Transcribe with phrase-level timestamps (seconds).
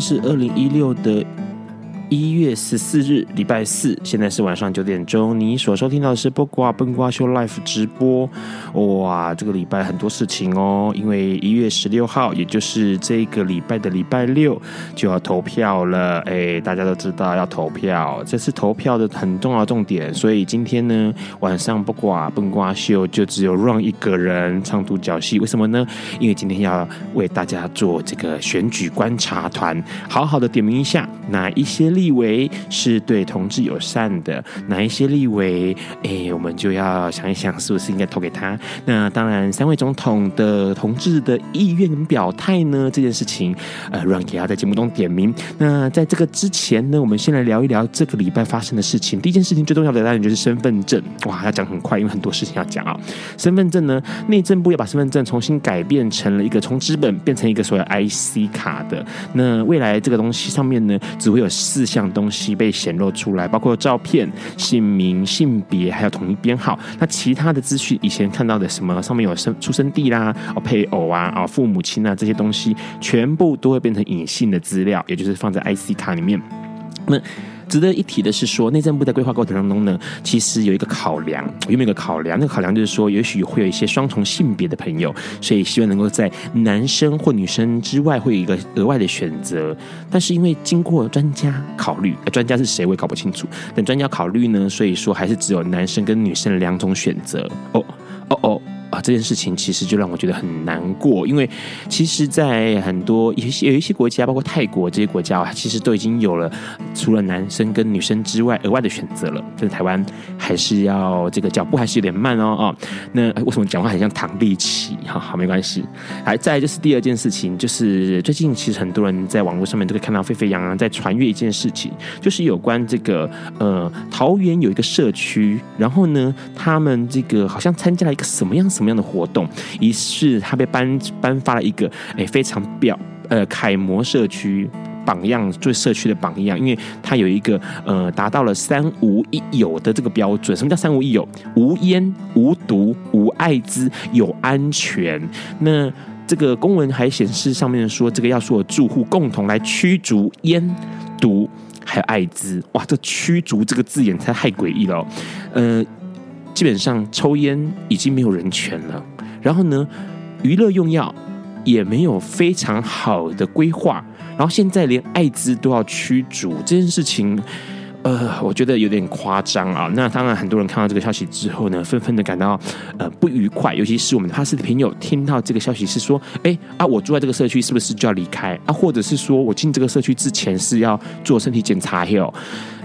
[0.00, 1.24] 是二零一六的。
[2.10, 5.38] 一月十四日，礼拜四，现在是晚上九点钟。
[5.38, 8.28] 你所收听到的是《播瓜笨瓜秀》Live 直播。
[8.72, 14.58] 哇，这个礼拜很多事情哦，因为一月十六号，也就是这个礼拜的礼拜六，
[14.94, 16.20] 就要投票了。
[16.20, 20.12] 哎，大家都知道要投票，这是投票的很重要重点。
[20.14, 25.38] 所以今天呢，晚上播瓜笨瓜秀就只有 Ron 一个人唱独角戏。
[25.38, 25.86] 为什么呢？
[26.18, 31.97] 因为今天要为大家做这个选举观察团，好好的点名一下哪一些。
[31.98, 35.76] 立委是对同志友善的，哪一些立委？
[36.04, 38.56] 哎，我们就要想一想，是不是应该投给他？
[38.84, 42.88] 那当然，三位总统的同志的意愿表态呢？
[42.92, 43.52] 这件事情，
[43.90, 45.34] 呃，让给他在节目中点名。
[45.58, 49.20] 那在这个之前呢，我们先来聊一聊这个礼拜发生的事情。
[49.20, 51.02] 第一件事情最重要的当然就是身份证。
[51.26, 52.96] 哇，要讲很快，因为很多事情要讲啊。
[53.36, 59.04] 身份证呢，内政部要把身份证重新改变成了一个从纸本变成一个所谓 IC 卡的。
[59.32, 61.84] 那未来这个东西上面呢，只会有四。
[61.88, 66.78] 项东西被显露出来，包括照片、姓名、性别，还有统一编号。
[66.98, 76.40] 那其他的资讯，以前看到的什么上面有生出生地啦、哦配偶啊、啊父母亲啊这些东西，全部都会变成隐性的资料，也就是放在 IC 卡里面。
[77.06, 77.18] 那
[77.68, 82.38] 值得一提的是说，内政部在规划过程当中呢，其实有一个考量，有没有一个考量？
[82.38, 89.76] 那个考量就是说，也许会有一些双重性别的朋友，所以希望能够在男生或女生之外，会有一个额外的选择。
[90.10, 93.46] 但是因为经过专家考虑，专家是谁我也搞不清楚。
[93.74, 97.48] 等专家考虑呢，所以说还是只有男生跟女生两种选择。
[97.72, 97.84] 哦
[98.30, 98.62] 哦哦。
[99.00, 101.48] 这件事情其实就让我觉得很难过，因为
[101.88, 106.50] 其实，在很多有一些有一些国家，包括泰国这些国家，其实都已经有了
[106.94, 109.44] 除了男生跟女生之外额外的选择了。
[109.56, 110.04] 但是台湾
[110.36, 112.76] 还是要这个脚步还是有点慢哦哦。
[113.12, 114.96] 那为什么讲话很像唐立淇？
[115.06, 115.84] 好好，没关系。
[116.24, 129.48] 还再就是第二件事情，就是最近其实很多人在网络上面都可以看到沸沸扬扬在传阅一件事情，就是有关这个呃桃园有一个社区，然后呢，他们这个好像参加了一个什么样什么样的活动？
[129.80, 134.68] 于是他被颁颁发了一个诶、非常表呃楷模社区
[135.04, 140.56] 榜样，做社区的榜样，因为他有一个呃达到了三无一有的这个标准。
[140.56, 141.26] 什么叫三无一有？
[141.56, 145.20] 无烟、无毒、无艾滋、有安全。
[145.60, 145.90] 那
[146.26, 150.76] 这个公文还显示上面说，这个要所有住户共同来驱逐烟、
[151.18, 151.48] 毒
[151.84, 152.62] 还有艾滋。
[152.72, 155.06] 哇，这驱逐这个字眼才太诡异了、哦。
[155.54, 155.84] 呃。
[156.58, 159.00] 基本上抽烟已经没有人权了，
[159.40, 159.86] 然后呢，
[160.42, 161.14] 娱乐用药
[161.62, 164.04] 也没有非常好的规划，
[164.36, 167.40] 然后现在连艾滋都要驱逐这件事情，
[168.08, 169.90] 呃，我觉得有点夸张啊。
[169.92, 172.58] 那当然，很多人看到这个消息之后呢，纷纷的感到
[172.96, 178.72] 呃不愉快，尤其是我们哈斯的朋友听到这个消息是说，哎啊，我住在这个社区是不是就要离开啊？
[178.72, 182.32] 或者是说我进这个社区之前是要做身体检查哟？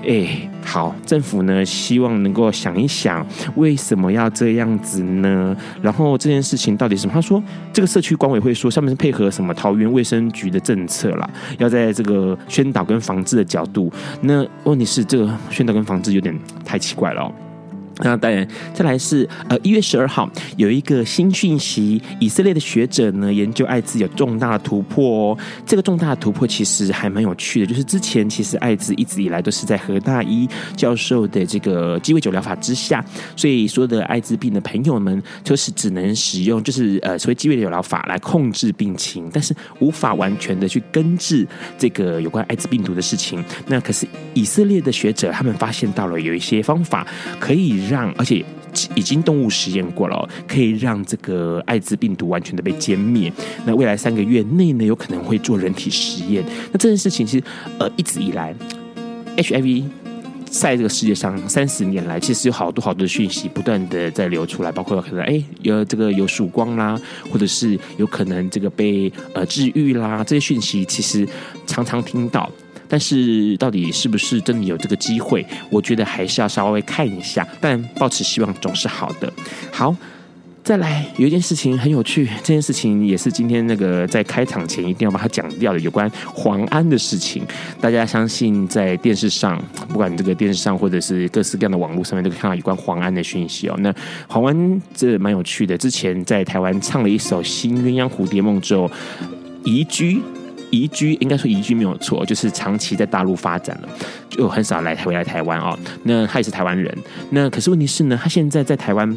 [0.05, 5.55] 哎，好，政府呢，希望能够想一想，为什么要这样子呢？
[5.81, 7.13] 然后这件事情到底什么？
[7.13, 7.41] 他说，
[7.71, 13.89] 这个社区管委会说，上面是配合什么桃园卫生局的政策啦，要在这个宣导跟防治的角度。
[14.19, 17.31] 那问题是，这个宣德跟房子有点太奇怪了哦。
[18.03, 25.37] 那当然，再来是呃一月十二号有一个新讯息，以色列的学者呢研究艾滋有重大的突破哦。
[25.65, 33.03] 这个重大的突破其实还蛮有趣的，就是之前其实艾滋一直以来都是在何大一教授的这个鸡尾酒疗法之下，
[33.37, 41.47] 所以所有的艾滋病的朋友们就是只能使用就是呃所谓鸡尾酒疗法来控制病情，但是无法完全的去根治
[41.77, 43.41] 这个有关艾滋病毒的事情。
[43.67, 47.07] 那可是以色列的学者他们发现到了有一些方法
[47.39, 47.92] 可以。
[47.93, 48.43] 让而且
[48.95, 53.31] 已经动物实验过了，可以让这个艾滋病毒完全的被歼灭。
[53.65, 56.43] 那未来三个月内呢，有可能会做人体实验。
[56.71, 57.43] 那这件事情其实
[57.77, 58.55] 呃一直以来
[59.37, 59.83] ，HIV
[60.49, 66.99] 在这个世界上三十年来，其实有好多好多的讯息不断的在流出来，包括可能哎有这个有曙光啦，
[67.31, 71.27] 或者是有可能这个被呃治愈啦，这些讯息其实
[71.67, 72.49] 常常听到，
[72.93, 75.43] 但是到底是不是真的有这个机会？
[75.71, 79.33] 我觉得还是要稍微看一下，但抱持希望总是好的。
[79.71, 79.95] 好。
[80.63, 87.43] 再来，有一件事情很有趣，这件事情也是今天那个在开场前一定要把它讲掉的，有关黄安的事情。
[87.81, 93.75] 大家相信在电视上，不管这个电视上或者是各式各样的网络上面，都可以看到有关黄安的讯息哦。
[93.79, 93.93] 那
[94.27, 98.89] 黄安这蛮有趣的，之前在台湾唱了一首《新鸳鸯蝴蝶梦》之后，
[99.65, 100.21] 移居
[100.73, 103.89] 移居，应该说移居没有错，就是长期在大陆发展了，
[104.29, 105.77] 就很少来回来台湾哦。
[106.03, 106.91] 那他也是台湾人，
[107.29, 109.15] 那可是问题是呢，他现在在台湾。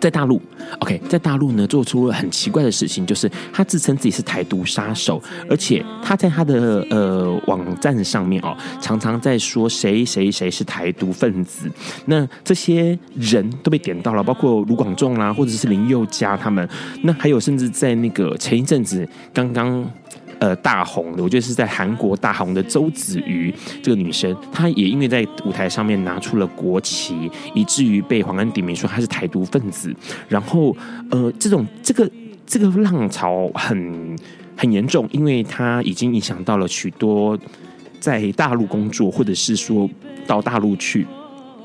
[0.00, 0.42] 在大陆
[0.80, 11.70] ，OK，在大陆呢，做出了很奇怪的事情，就是他自称自己是台独杀手，而且他在他的呃网站上面哦，常常在说谁谁谁是台独分子。
[12.06, 16.68] 那这些人都被点到了，包括卢广仲啦，或者是林宥嘉他们，
[17.04, 19.88] 那还有甚至在那个前一阵子刚刚。
[20.42, 29.94] 呃，大红的，我觉得是在韩国大红的周子瑜这个女生，她也因为在舞台上面拿出了国旗，以至于被黄安点名说她是台独分子。
[30.28, 30.76] 然后，
[31.12, 32.10] 呃，这种这个
[32.44, 34.18] 这个浪潮很
[34.56, 37.38] 很严重，因为它已经影响到了许多
[38.00, 39.88] 在大陆工作，或者是说
[40.26, 41.06] 到大陆去。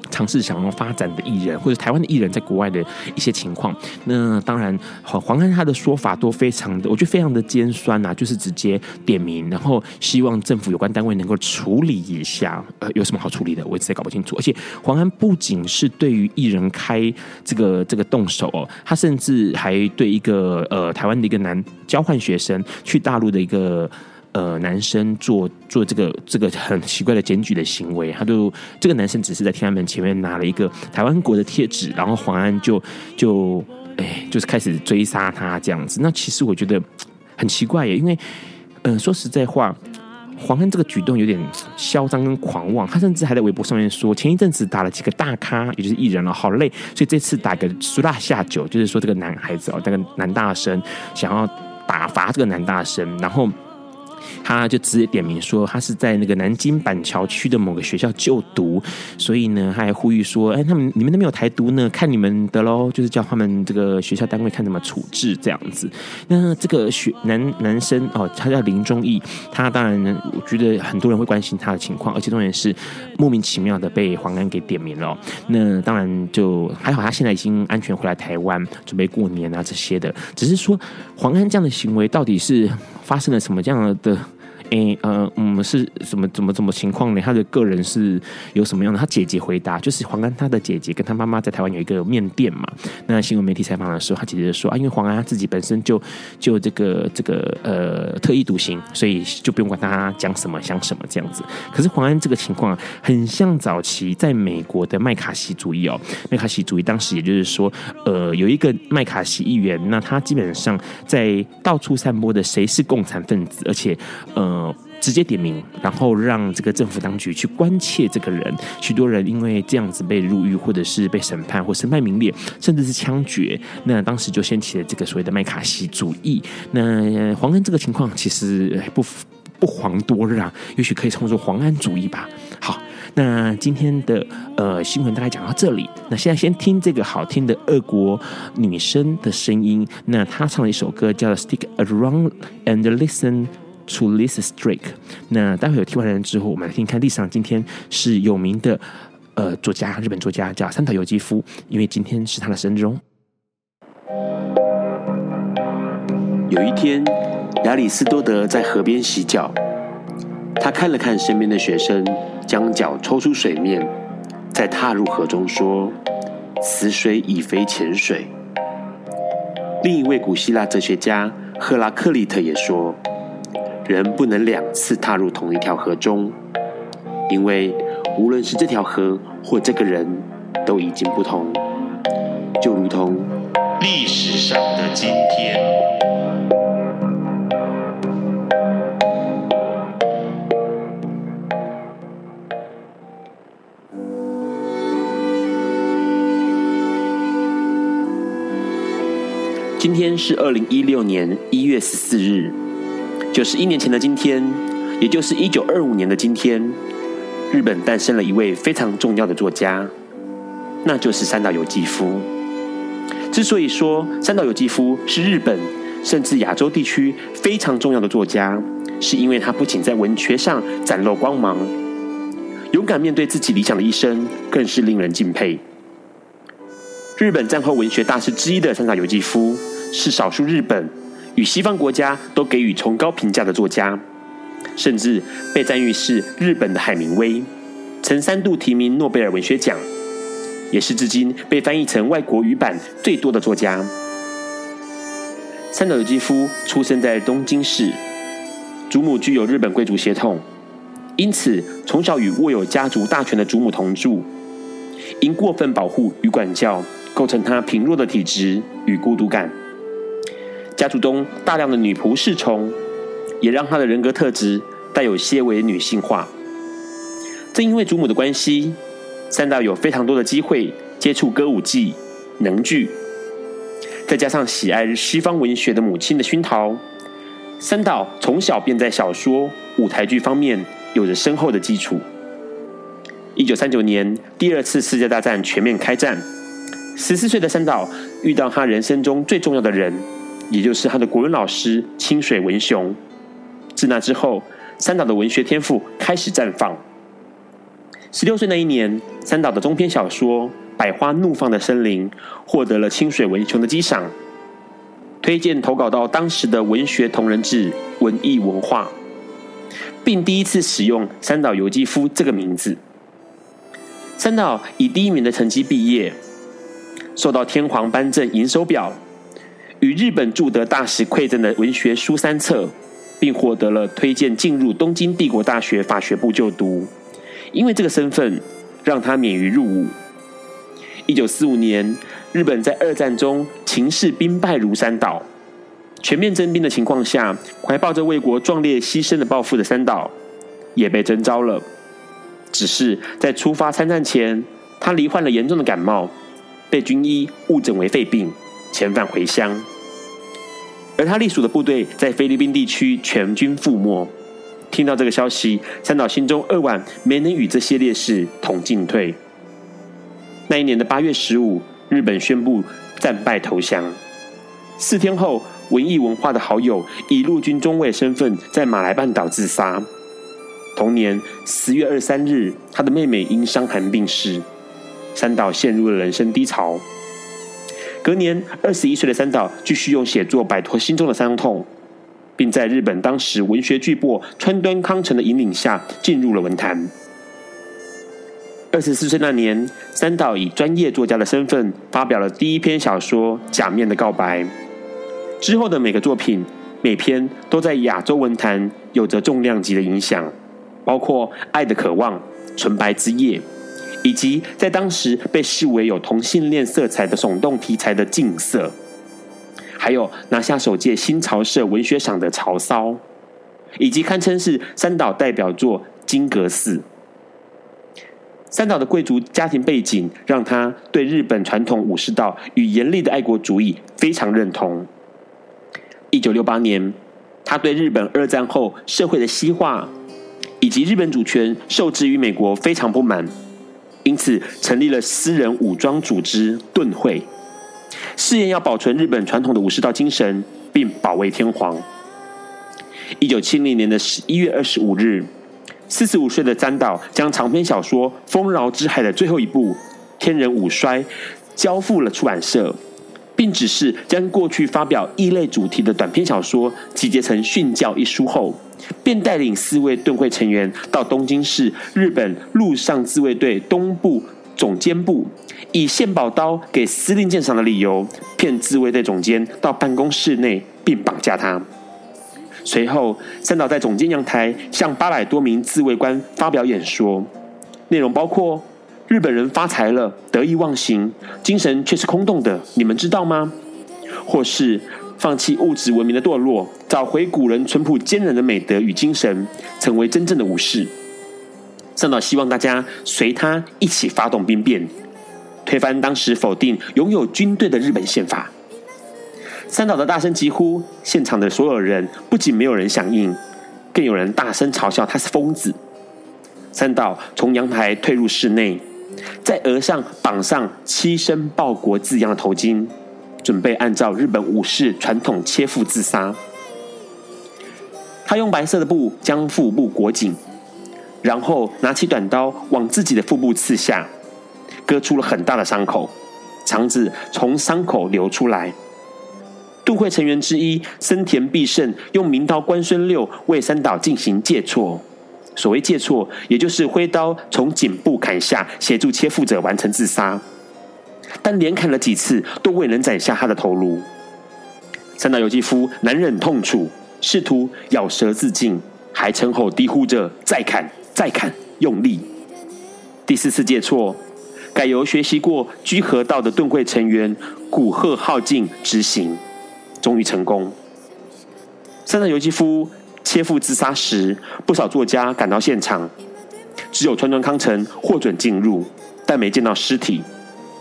[0.10, 2.84] 尝试想要发展的艺人，或者台湾的艺人，在国外的
[3.16, 3.76] 一些情况，
[4.06, 12.64] 那当然，黄黄安他的说法都非常的，我觉得非常的尖酸呐、啊，就是直接点名，然后希望政府有关单位能够处理一下。
[12.80, 13.66] 呃，有什么好处理的？
[13.66, 14.36] 我一直在搞不清楚。
[14.36, 17.14] 而且，黄安不仅是对于艺人开
[17.44, 23.90] 这个这个动手哦，他甚至还对一个呃台湾的一个男交换学生去大陆的一个。
[24.38, 32.80] 呃，男生做做这个这个很奇怪的检举的行为，他就这个男生只是在天安门前面拿了一个台湾国的贴纸，然后黄安就
[33.16, 33.66] 就
[33.98, 36.00] 哎，就是开始追杀他这样子。
[36.04, 36.80] 那其实我觉得
[37.36, 38.14] 很奇怪耶，因为
[38.84, 39.76] 嗯、呃，说实在话，
[40.38, 41.40] 黄安这个举动有点
[41.76, 50.80] 嚣张跟狂妄，他甚至还在微博上面说，前一阵子打了几个大咖，也就是艺人了，好累，所以这次打个苏大下酒，就是说这个男孩子哦，那个男大生
[51.16, 51.48] 想要
[51.88, 53.50] 打罚这个男大生，然后。
[54.44, 58.82] 他就直接点名说，他是在那个南京板桥区的某个学校就读，
[59.18, 65.90] 所以呢，他还呼吁说，哎，他们你们那边有台独呢，看你们的喽，就是叫他们这个学校单位看怎么处置这样子。
[66.28, 69.22] 那这个学男男生哦，他叫林忠义，
[69.52, 72.76] 他当然我觉得很多人会关心他的情况，而且重点是
[73.18, 75.18] 莫名其妙的被黄安给点名了。
[75.48, 80.14] 那当然就还好，他现在已经安全回来台湾，准备过年啊这些的。
[80.36, 80.80] 只是说
[81.16, 82.70] 黄安这样的行为到底是
[83.04, 84.07] 发生了什么这样的？
[84.72, 87.22] 诶，呃，嗯，是什么怎么怎么情况呢？
[87.22, 88.20] 他的个人是
[88.54, 89.00] 有什么样的？
[89.00, 92.68] 他姐姐回答，就是黄安他的姐姐跟他妈妈在台湾有一个面店嘛。
[93.06, 96.02] 那新闻媒体采访的时候，他姐姐说啊，因为黄安他自己本身就
[96.40, 101.44] 就这个这个呃特立独行，所以就不用管他讲什么想什么这样子。
[101.72, 106.00] 可是黄安这个情况很像早期在美国的麦卡锡主义哦，
[106.30, 107.72] 麦卡锡主义当时也就是说，
[108.06, 113.98] 呃，有一个麦卡锡议员，那他基本上在到处散播的谁是共产分子，而且
[114.34, 114.57] 呃。
[114.58, 118.52] 呃，直接点名，然后让这个政府当局去关切这个人。
[118.82, 123.60] 许多人因为这样子被入狱，或者是被审判，或身败名裂，甚至是枪决。
[123.84, 126.42] 那当时就掀起了这个所谓的麦卡锡主义。
[126.72, 129.06] 那黄安这个情况其实不
[129.60, 132.28] 不遑多让，也许可以称作黄安主义吧。
[132.60, 132.80] 好，
[133.14, 135.88] 那今天的呃新闻大概讲到这里。
[136.10, 138.20] 那现在先听这个好听的俄国
[138.56, 139.88] 女生的声音。
[140.06, 142.32] 那她唱了一首歌叫《Stick Around
[142.66, 143.46] and Listen》。
[143.88, 144.92] To Lisa Strake，
[145.30, 147.00] 那待会有听完人之后，我们来听看。
[147.00, 148.78] 历史上今天是有名的
[149.36, 153.00] 呃作家，日本作家叫三岛由纪夫，因为今天是他的生日哦。
[156.50, 157.04] 有一天，
[157.64, 159.54] 亚里斯多德在河边洗脚，
[160.56, 162.06] 他看了看身边的学生，
[162.46, 163.88] 将脚抽出水面，
[164.54, 165.92] 再踏入河中，说
[166.62, 168.28] ：“此水已非浅水。”
[169.84, 172.94] 另一位古希腊哲学家赫拉克利特也说。
[173.88, 176.30] 人不能两次踏入同一条河中，
[177.30, 177.74] 因为
[178.20, 180.06] 无论是这条河或这个人，
[180.66, 181.46] 都已经不同，
[182.62, 183.16] 就如同
[183.80, 185.66] 历史上的今天。
[199.80, 202.67] 今天是二零一六年一月十四日。
[203.38, 204.44] 九十一年前的今天，
[205.00, 206.60] 也就是一九二五年的今天，
[207.54, 209.88] 日本诞生了一位非常重要的作家，
[210.86, 212.20] 那就是三岛由纪夫。
[213.32, 215.56] 之所以说三岛由纪夫是日本
[216.04, 218.60] 甚至亚洲地区非常重要的作家，
[219.00, 221.56] 是因为他不仅在文学上展露光芒，
[222.72, 225.60] 勇敢面对自己理想的一生，更是令人敬佩。
[227.20, 229.56] 日本战后文学大师之一的三岛由纪夫，
[229.94, 230.90] 是少数日本
[231.38, 233.98] 与西方国家都给予崇高评价的作家。
[234.76, 235.22] 甚至
[235.54, 237.42] 被赞誉是日本的海明威，
[238.04, 239.78] 曾三度提名诺贝尔文学奖，
[240.72, 243.84] 也是至今被翻译成外国语版最多的作家。
[245.72, 247.92] 三岛由纪夫出生在东京市，
[248.90, 250.40] 祖母具有日本贵族血统，
[251.16, 254.24] 因此从小与握有家族大权的祖母同住，
[255.20, 259.52] 因过分保护与管教，构成他贫弱的体质与孤独感。
[260.78, 262.72] 家族中大量的女仆侍从。
[263.40, 264.60] 也让他的人格特质
[264.92, 266.28] 带有些微女性化。
[267.54, 268.74] 正因为祖母的关系，
[269.30, 271.94] 三岛有非常多的机会接触歌舞伎、
[272.40, 272.90] 能剧，
[274.08, 276.76] 再加上喜爱西方文学的母亲的熏陶，
[277.60, 280.66] 三岛从小便在小说、舞台剧方面
[280.96, 282.00] 有着深厚的基础。
[283.36, 286.20] 一九三九年，第二次世界大战全面开战，
[286.96, 287.88] 十四岁的三岛
[288.24, 289.94] 遇到他人生中最重要的人，
[290.50, 292.96] 也就是他的国文老师清水文雄。
[293.76, 294.42] 自那之后，
[294.78, 296.78] 三岛的文学天赋开始绽放。
[298.12, 300.46] 十六岁那一年，三岛的中篇小说
[300.78, 302.10] 《百花怒放的森林》
[302.46, 304.10] 获得了清水文雄的激赏，
[305.22, 308.90] 推荐投稿到当时的文学同人志《文艺文化》，
[310.04, 312.78] 并第一次使用三岛由纪夫这个名字。
[314.18, 316.12] 三岛以第一名的成绩毕业，
[317.16, 318.94] 受到天皇颁赠银手表，
[319.80, 322.70] 与日本驻德大使馈赠的文学书三册。
[323.20, 326.86] 并获得了推荐进入东京帝国大学法学部就读，
[327.52, 328.40] 因为这个身份
[328.84, 329.88] 让他免于入伍。
[331.08, 331.96] 一九四五年，
[332.32, 335.24] 日本在二战中情势兵败如山倒，
[336.04, 340.12] 全面征兵的情况下，怀抱着为国壮烈牺牲的抱负的三岛
[340.76, 341.62] 也被征召了。
[342.52, 344.44] 只是在出发参战前，
[344.80, 346.10] 他罹患了严重的感冒，
[346.70, 348.32] 被军医误诊为肺病，
[348.78, 349.60] 遣返回乡。
[350.98, 354.08] 而他隶属的部队在菲律宾地区全军覆没。
[354.70, 359.16] 听到这个消息，三岛心中扼腕，没能与这些烈士同进退。
[360.48, 362.64] 那一年的八月十五，日本宣布
[363.00, 363.84] 战败投降。
[364.78, 369.82] 四天后，文艺文化的好友以陆军中尉身份在马来半岛自杀。
[370.76, 374.40] 同年十月二三日，他的妹妹因伤寒病逝，
[375.16, 376.80] 三岛陷入了人生低潮。
[378.08, 381.66] 隔年，二十一岁的三岛继续用写作摆脱心中的伤痛，
[382.38, 386.88] 并在日本当时文学巨擘川端康成的引领下进入了文坛。
[388.72, 394.42] 二十四岁那年，三岛以专业作家的身份发表了第一篇小说《假面的告白》。
[395.42, 396.46] 之后的每个作品，
[396.82, 400.32] 每篇都在亚洲文坛有着重量级的影响，
[400.86, 402.14] 包括《爱的渴望》
[402.56, 403.38] 《纯白之夜》。
[404.08, 408.68] 以及在当时被视为有同性恋色彩的耸动题材的《镜色》，
[409.78, 412.92] 还有拿下首届新潮社文学赏的《潮骚》，
[413.78, 416.78] 以及堪称是三岛代表作《金阁寺》。
[418.50, 424.88] 三岛的贵族家庭背景让他对日本传统武士道与严厉的爱国主义非常认同。
[426.12, 426.94] 一九六八年，
[427.44, 429.90] 他对日本二战后社会的西化
[430.62, 433.28] 以及日本主权受制于美国非常不满。
[434.08, 437.22] 因此，成立了私人武装组织盾会，
[438.16, 441.78] 誓言要保存日本传统的武士道精神，并保卫天皇。
[443.20, 445.26] 一九七零年的十一月二十五日，
[445.90, 449.74] 四十五岁的詹岛将长篇小说《丰饶之海》的最后一部
[450.18, 451.04] 《天人五衰》
[451.54, 452.74] 交付了出版社，
[453.38, 458.54] 并指示将过去发表异类主题的短篇小说集结成《训教》一书后。
[459.04, 464.22] 便带领四位盾会成员到东京市日本陆上自卫队东部
[464.56, 465.26] 总监部，
[465.72, 468.06] 以献宝刀给司令鉴赏的理由，
[468.38, 471.60] 骗自卫队总监到办公室内并绑架他。
[472.64, 477.26] 随后，三岛在总监阳台向八百多名自卫官发表演说，
[477.88, 478.64] 内容包括：
[479.08, 483.52] 日本人发财了，得意忘形，精神却是空洞的，你们知道吗？
[484.26, 484.80] 或是。
[485.20, 489.48] 放弃物质文明的堕落，找回古人淳朴坚韧的美德与精神，
[489.80, 490.86] 成为真正的武士。
[491.96, 494.88] 三岛希望大家随他一起发动兵变，
[495.66, 498.52] 推翻当时否定拥有军队的日本宪法。
[499.68, 503.36] 三岛的大声疾呼，现场的所有人不仅没有人响应，
[503.92, 505.74] 更有人大声嘲笑他是疯子。
[506.72, 508.80] 三岛从阳台退入室内，
[509.44, 512.86] 在额上绑上“七申报国”字样的头巾，
[513.44, 516.36] 准备按照日本武士传统切腹自杀。
[518.26, 520.36] 他用白色的布将腹部裹紧，
[521.22, 524.06] 然后拿起短刀往自己的腹部刺下，
[524.86, 526.10] 割出了很大的伤口，
[526.66, 528.74] 肠子从伤口流出来。
[529.86, 535.02] 渡会成员之一森田必胜用名刀关孙六为三岛进行介错。
[535.58, 540.40] 所谓介错，也就是挥刀从颈部砍下，协助切腹者完成自杀。
[541.42, 544.00] 但连砍了几次，都未能斩下他的头颅。
[545.18, 546.88] 三岛由纪夫难忍痛楚，
[547.22, 548.80] 试图咬舌自尽，
[549.12, 552.20] 还称后低呼着“再砍，再砍，用力”。
[553.26, 554.16] 第四次介错，
[554.74, 557.36] 改由学习过居合道的盾会成员
[557.72, 559.36] 古贺浩进执行，
[560.00, 560.72] 终于成功。
[562.06, 562.88] 三岛由纪夫。
[563.28, 566.10] 切腹自杀时，不少作家赶到现场，
[566.94, 568.86] 只有川端康成获准进入，
[569.26, 570.24] 但没见到尸体。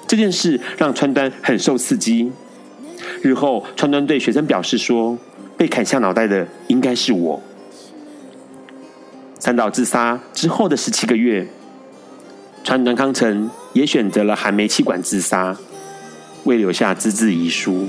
[0.06, 2.30] 这件事让川端很受刺激。
[3.20, 5.18] 日后，川端对学生表示说
[5.58, 7.42] ：“被砍下脑袋的应该是我。”
[9.40, 11.48] 三岛自杀之后的十七个月，
[12.62, 15.56] 川端康成也选择了含煤气管自杀，
[16.44, 17.88] 未留下自制遗书。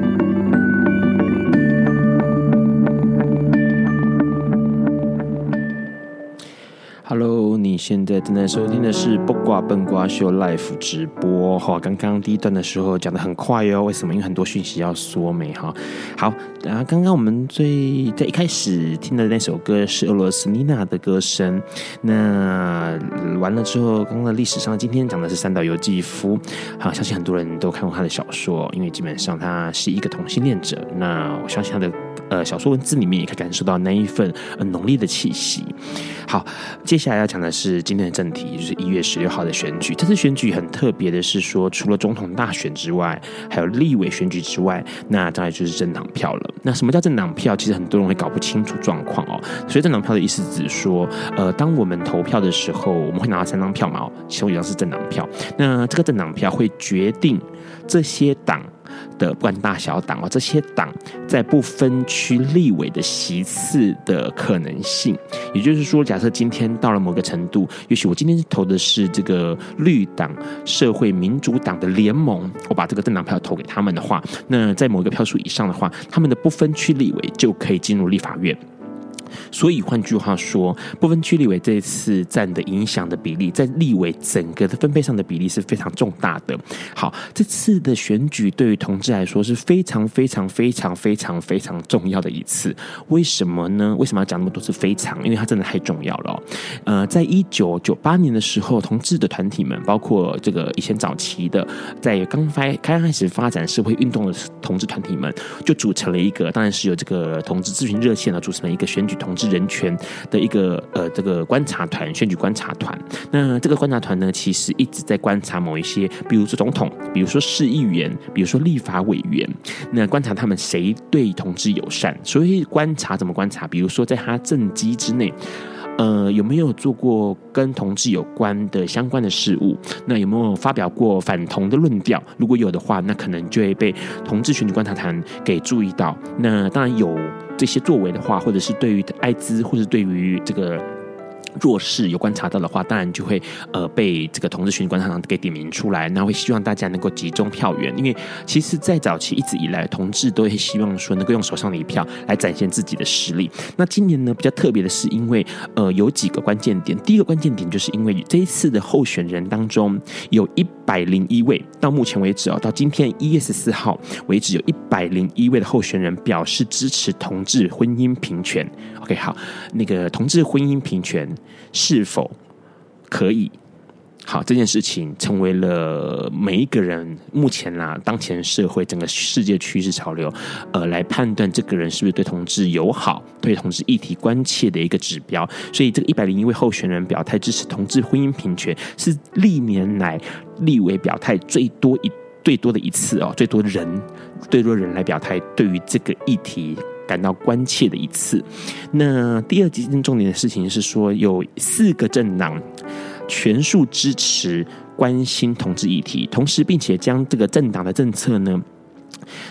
[7.81, 11.79] 现在正在收听的是《卜卦笨瓜秀》Live 直播哈。
[11.79, 14.13] 刚刚第一段的时候讲得很快哦，为什么？
[14.13, 15.73] 因为很多讯息要说没哈。
[16.15, 16.31] 好，
[16.63, 21.59] 然后刚刚我们最在一开始听的那首歌是俄罗斯妮娜的歌声。
[22.01, 22.99] 那
[23.39, 26.39] 完了之后，刚刚的历史上今天讲的是三岛由纪夫。
[26.77, 30.77] 好，相信很多人都看过他的小说，因为基本上他是一个同性恋者。
[30.97, 31.91] 那我相信他的
[32.29, 35.63] 呃小说文字里面也可以感受到那一份呃浓烈的气息。
[36.27, 36.45] 好，
[36.85, 39.93] 接下来要讲的是今天的正题，就是一月十六号的选举。
[39.95, 46.53] 这次选举很特别的是说，除了总统大选之外，还有立委选举之外，那当然就是政党票了。
[46.63, 47.55] 那什么叫政党票？
[47.55, 49.41] 其实很多人会搞不清楚状况哦。
[49.67, 55.27] 所以政党票的意思只是说，呃，当我们投票的时候，我们会拿到三张票嘛，其中一张是政党票。
[55.57, 57.39] 那这个政党票会决定
[57.85, 58.61] 这些党。
[59.17, 60.93] 的不管大小党啊，这些党
[61.27, 65.17] 在不分区立委的席次的可能性，
[65.53, 78.57] 也就是说，假设今天到了某个程度，也许我今天投的是这个绿党社会民主党的联盟，我把这个政党票投给他们的话，那在某个票数以上的话，他们的不分区立委就可以进入立法院。
[79.51, 86.57] 所以换句话说，不分区立委这次占的影响的比例，在立委整个的分配上的比例是非常重大的。
[86.95, 92.75] 好，这次的选举对于同志来说是非常非常非常非常非常重要的一次。
[93.09, 93.95] 为什么呢？
[93.97, 95.23] 为什么要讲那么多次非常？
[95.23, 96.43] 因为它真的太重要了。
[96.85, 101.65] 呃，在一九九八年的时候，同志的团体们，包括这个以前早期的，
[102.01, 105.33] 在刚开刚开始发展社会运动的同志团体们，
[105.65, 109.95] 就组成了一个，当然是由这个同志咨询热线啊，组成了一个选举统治人权
[110.29, 112.97] 的一个呃这个观察团，选举观察团。
[113.31, 119.47] 那这个观察团呢，其实一直在观察某一些，比如说总统，比如说市议员，比如说立法委员。
[119.91, 122.17] 那观察他们谁对同志友善。
[122.23, 123.67] 所以观察怎么观察？
[123.67, 125.31] 比如说在他政绩之内。
[126.01, 129.77] 呃，有没有做过跟同志有关的相关的事物？
[130.07, 132.19] 那有没有发表过反同的论调？
[132.37, 133.93] 如果有的话，那可能就会被
[134.25, 136.17] 同志群体观察团给注意到。
[136.39, 137.15] 那当然有
[137.55, 140.81] 这些作为的话，或者是对于艾滋，或者是对于这个。
[141.59, 143.41] 弱势有观察到的话，当然就会
[143.73, 153.49] 呃被这个同志选举观察团给点名出来，那会希望大家能够集中票源，因为其实，在早期一直以来，同志都会希望说能够用手上的一票来展现自己的实力。
[153.75, 168.69] 那今年呢，比较特别的是，因为呃有几个关键点，第一个关键点就是因为这一次的候选人当中有一百零一位，到目前为止哦，到今天一月十四号为止，有一百零一位的候选人表示支持同志婚姻平权。
[169.01, 169.35] OK，好，
[169.73, 171.27] 那个同志婚姻平权。
[171.71, 172.29] 是否
[173.09, 173.51] 可以？
[174.23, 180.31] 好，这件事情成为了每一个人目前啦，当前社会整个世界趋势潮流，
[180.71, 185.43] 呃，来判断这个人是不是对同志友好、对同志议题关切的一个指标。
[185.73, 190.21] 所以，这个一百零一位候选人表态支持同志婚姻平权，是历年来
[190.59, 192.11] 立委表态最多一
[192.43, 194.01] 最多的一次哦，最多人
[194.51, 196.77] 最多人来表态，对于这个议题。
[197.11, 198.41] 感到关切的一次。
[198.93, 202.57] 那第二件重点的事情是说，有四个政党
[203.27, 208.61] 全数支持关心同志议题，同时并且将这个政党的政策呢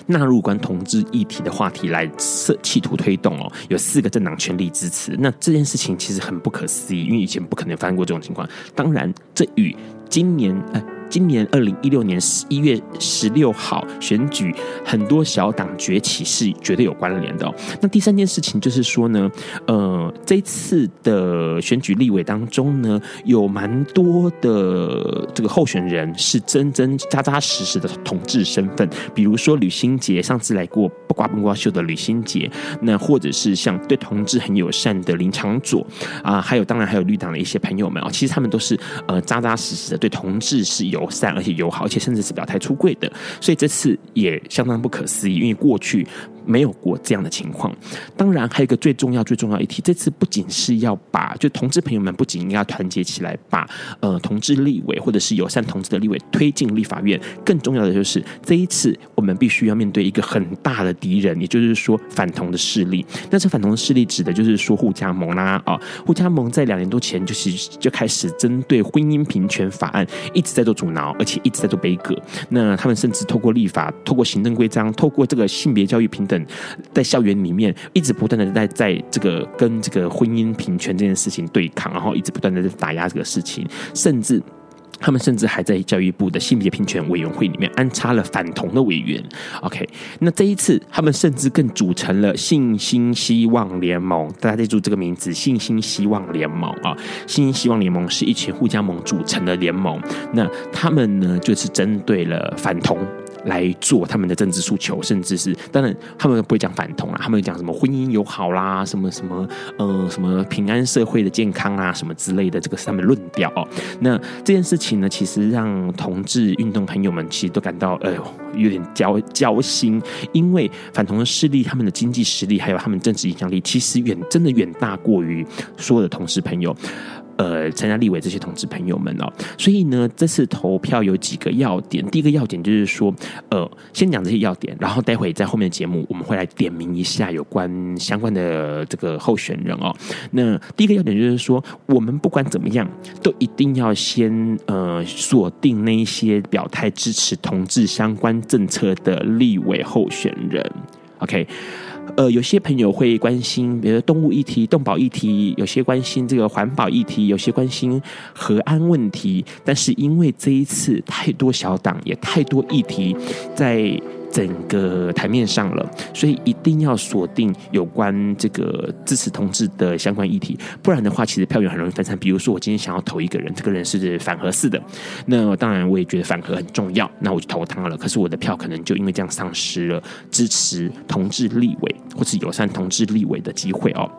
[0.07, 3.53] 纳入关同志议题的话题来设企图推动哦。
[3.69, 5.15] 有四个政党全力支持。
[5.19, 8.49] 那这件事情其实很不可思议，因为以前不可能发生过这种情况。
[8.75, 9.77] 当然，这与
[10.09, 10.83] 今年呃。
[11.11, 17.53] 今年二零一六年十一月十六号选举，很多小党崛起是绝对有关联的哦。
[17.83, 19.29] 那第三件事情就是说呢，
[19.67, 32.49] 呃，这次的选举立委当中呢，有蛮多的这个候选人是真真扎扎实实的同志身份，比如说吕新杰，上次来过不瓜不瓜秀的吕新杰，
[32.81, 35.85] 那或者是像对同志很友善的林长佐
[36.23, 41.00] 啊，还有当然还有绿党的一些朋友们啊，其实他们都是呃扎扎实实的对同志是有。
[41.01, 43.11] 友善，而且友好，而且甚至是表态出柜的，
[43.41, 46.07] 所以这次也相当不可思议，因为过去。
[46.45, 47.75] 没有过这样的情况。
[48.17, 53.69] 当然，还有一个最重要、最重要一题，这次不仅是要把就同志朋友们不仅要团结起来，把
[54.01, 57.21] 呃同志立委或者是友善同志的立委推进立法院。
[57.45, 63.05] 更重要的就是这一次我们必须要面对一个很大的敌人，也就是说反同的势力。
[63.31, 72.17] 那这反同的势力指的就是说护家盟啦啊，护家盟在两年多前就是就开始针对婚姻平权法案一直在做阻挠，而且一直在做杯葛。
[72.49, 76.47] 那他们甚至透过立法、透过行政规章、透过这个性别教育平等。
[76.95, 84.41] 在校园里面一直不断的在在这个跟这个婚姻平权这件事情对抗，然后一直不断的在打压这个事情，甚至
[84.99, 89.23] 他们甚至还在教育部的性别平权委员会里面安插了反同的委员。
[89.63, 89.89] OK，
[90.21, 96.95] 那这一次他们甚至更组成了信心希望联盟，大家记住这个名字“信心希望联盟”啊
[97.27, 100.01] ，“信心希望联盟”是一群互加盟组成的联盟，
[100.35, 102.99] 那他们呢就是针对了反同。
[103.45, 109.49] 来做他们的政治诉求，甚至是当然，他们不会讲反同啊，他们讲什么婚姻友好啦，什么什么
[109.79, 113.67] 呃什么平安社会的健康啊，什么之类的，这个是他们论调哦。
[114.01, 118.25] 那这件事情呢，其实让同志运动朋友们其实都感到哎呦
[118.55, 120.01] 有点焦焦心，
[120.33, 126.75] 因为反同的势力，他们的经济实力还有他们政治影响力，其实远真的远大过于所有的同事朋友。
[127.41, 132.07] 呃，参加立委这些同志朋友们哦，所以呢，这次投票有几个要点。
[132.11, 133.15] 第一个要点就是说，
[133.49, 139.91] 呃，先讲这些要点，然后待会在后面的节目我们会来点名一下有关相关的这个候选人哦。
[140.33, 142.87] 那第一个要点就是说，我们不管怎么样，
[143.23, 150.71] 都一定要先呃锁定那一些表态支持同志相关政策的立委候选人。
[151.21, 151.49] OK。
[152.17, 158.01] 呃，有些朋友会关心，比如说动物议题、动保议题；有些关心这个环保议题；有些关心
[158.35, 159.45] 核安问题。
[159.65, 163.17] 但是因为这一次太多小党，也太多议题
[163.55, 164.01] 在。
[164.31, 172.17] 整个台面上了，所以一定要锁定有关这个支持同志的相关议题，不然的话，其实票源很容易分散。
[172.19, 174.81] 比如说，我今天想要投一个人，这个人是反核四的，
[175.27, 177.97] 那当然我也觉得反核很重要，那我就投他了。
[177.97, 184.11] 可是我的票可能就因为这样丧失了支持同志立委或是友善同志立委的机会哦。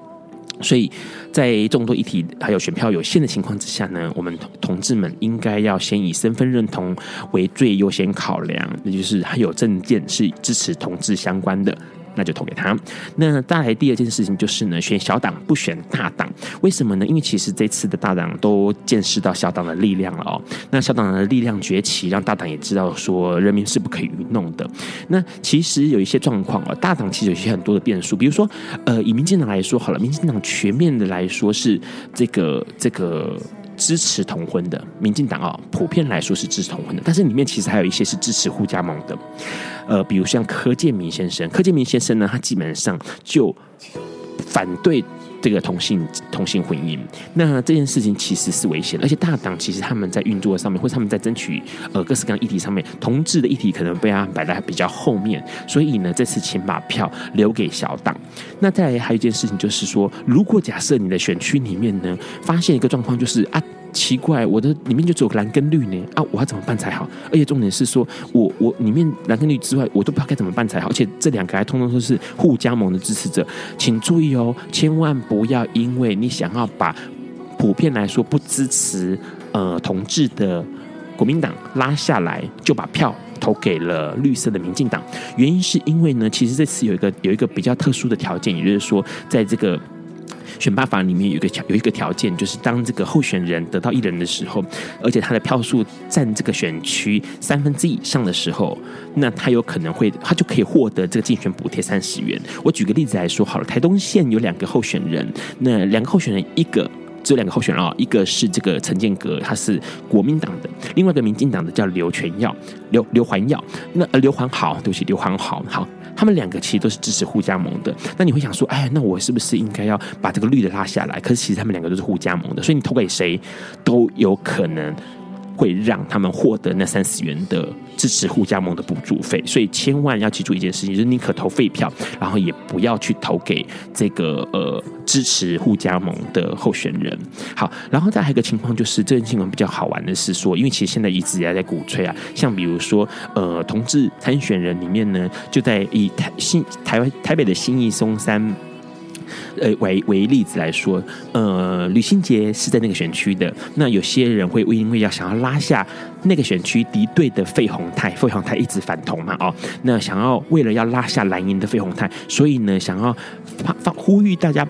[0.62, 0.92] 所以
[1.32, 6.96] 在众多议题还有选票有限的情况之下呢，我们同志们应该要先以身份认同
[7.32, 11.78] 为最优先考量，那就是还有证件是支持同志相关的。
[12.16, 12.78] 那就投给他。
[13.16, 16.30] 那再来第二件事情就是呢，选小党不选大党，
[16.62, 17.06] 为什么呢？
[17.06, 20.42] 因为其实这次的大党都见识到小党的力量了哦。
[20.70, 24.70] 那小党的力量崛起，让大党也知道说人民是不可以愚弄的。
[25.08, 28.50] 那其实有一些状况哦，大党其实有一些很多的变数，比如说
[28.86, 31.80] 呃，以民进党来说好了，民进党全面的来说是
[32.14, 33.38] 这个这个。
[33.82, 39.18] 支持同婚的民进党啊，普遍来说是支持同婚的，但是里面其实还有一些是支持互加盟的，
[39.88, 43.54] 呃，比如像柯建铭先生，柯建铭先生呢，他基本上就
[44.46, 45.04] 反对
[45.42, 47.00] 这个同性同性婚姻。
[47.34, 58.16] 那这件事情其实是危险，而且大党其实他们在运作上面，或者他们在争取呃各式各样议题上面，同志的议题可能被他摆在比较后面，所以呢，这次请把票留给小党。
[58.60, 63.62] 那再来还有一件事情就是说，如果假设你的选区里面呢，发现一个状况，就是啊。
[63.92, 66.24] 奇怪，我的里面就只有蓝跟绿呢啊！
[66.32, 67.08] 我要怎么办才好？
[67.32, 70.88] 而且重点是说，我我里面蓝跟绿之外，我都不知道该怎么办才好。
[70.90, 73.46] 而且这两个还通通都是互加盟的支持者，
[73.78, 76.96] 请注意哦，千万不要因为你想要把
[77.58, 79.18] 普遍来说不支持
[79.52, 80.64] 呃同志的
[81.16, 85.04] 国民党拉下来，就把票投给了绿色的民进党。
[85.38, 89.80] 原因是因为呢，其实这次有一个有一个比较特殊的条件，也就是说，在这个。
[90.60, 94.64] 选罢法里面有一个条有一个条件，就是当这个候选人得到一人的时候，
[95.04, 98.78] 而且他的票数占这个选区三分之以上的时候，
[99.16, 102.40] 那他有可能会他就可以获得这个竞选补贴三十元。
[102.64, 105.28] 我举个例子来说好了，台东县有两个候选人，
[105.60, 106.90] 那两个候选人一个。
[107.24, 112.54] 只有两个候选人啊，一个是这个陈建阁，他是国民党的；另外一个民进党的叫刘全耀，
[112.90, 113.64] 刘刘环耀。
[113.94, 117.96] 那呃刘环好，对不起，刘环好，好，他们两个其实都是支持互加盟的。
[118.18, 121.20] 那你会想说，哎，那我是不是应该要把这个绿的拉下来？
[121.20, 123.40] 可是其实他们两个都是互加盟的，所以你投给谁
[123.84, 124.96] 都有可能。
[125.62, 137.16] 会让他们获得那三十元的支持护家盟的补助费，所以千万要记住一件事情，就是宁可投废票，然后也不要去投给这个呃支持护家盟的候选人。
[137.56, 148.52] 好，然后再还有一个情况就是，这件新闻比较好玩的是说，因为其实现在一直也在鼓吹啊，像比如说呃同志参选人里面呢，就在以台新台湾台北的新义松山。
[149.60, 153.54] 呃，为为例子来说，呃，吕新杰是在那个选区的。
[153.76, 155.86] 那有些人会因为要想要拉下
[156.24, 163.16] 那个选区敌对的费鸿泰，费鸿泰一直反同嘛，哦，那想要为了要拉下蓝营的费鸿泰，所以呢，想要
[163.64, 164.68] 发发呼吁大家。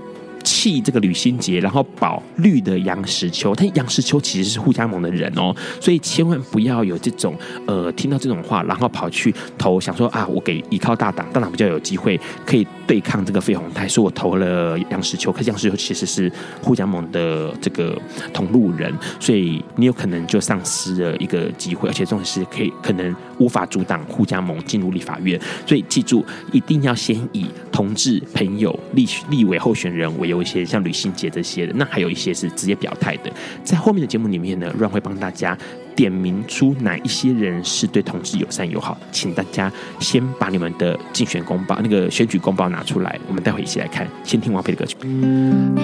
[0.62, 18.00] 弃这个吕欣洁，然后保绿的杨石秋，但杨石秋其实是护家盟的人哦，所以千万不要有这种呃听到这种话，然后跑去投，想说啊，我给依靠大党，大党比较有机会可以对抗这个费鸿泰，说我投了杨石秋，可是杨石秋其实是护家盟的这个
[18.32, 30.32] 同路人，所以你有可能就丧失了一个机会，而且这种事可以可能无法阻挡护家盟进入立法院，所以记住一定要先以同志朋友立立委候选人为。
[30.32, 33.30] 有一些像吕欣洁这些的，那还有一些是直接表态的。
[33.66, 35.58] 在后面的节目里面呢阮会帮大家
[35.94, 44.08] 点名出哪一些人是对同志友善友好，请大家先把你们的竞选公报、那个选举公报拿出来，我们待会一起来看。
[44.24, 44.96] 先听王菲的歌曲。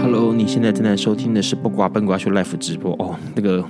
[0.01, 3.61] Hello，你现在正在收听的是《不瓜笨瓜秀》Live 直播哦，那个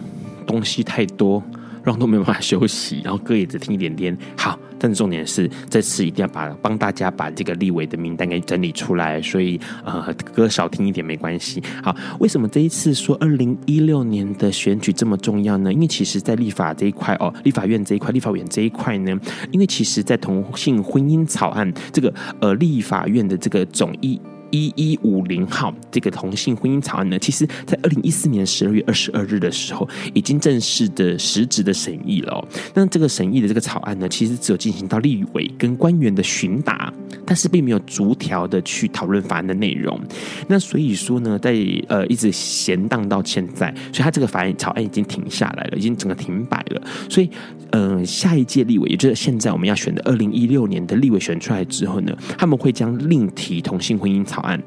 [0.46, 1.42] 东西太多。
[1.88, 4.16] 让都没办法休息，然后歌也只听一点点。
[4.36, 11.64] 好，但是重点是这次一定要把帮大家把这个立委的名单给整理出来，所以呃歌少听一点没关系。
[11.82, 15.72] 好，为什么这一次说二零一六年的选举这么重要呢？
[15.72, 19.18] 因为其实，在立法这一块哦，立法院这一块，立法院这一块呢，
[19.52, 24.20] 因为其实，在同性婚姻草案这个呃立法院的这个总议。
[24.52, 32.48] 一一五零号这个同性婚姻草案呢，其实在二零一四年十二月二十二日的时候，已经正式的实质的审议了。
[32.74, 36.94] 那这个审议的这个草案呢，其实只有进行到立委跟官员的询答，
[37.26, 40.00] 但是并没有逐条的去讨论法案的内容。
[40.48, 41.56] 那所以说呢，在
[41.88, 46.82] 呃一直闲荡到现在，所以他这个法案草案已经停下来了，已经整个停摆了。
[47.10, 47.30] 所以，
[47.72, 54.37] 呃，下一届立委，也就是现在我们要选的二零一六年的立委选出来之后呢，他们会将另提同性婚姻草。
[54.38, 54.62] 草案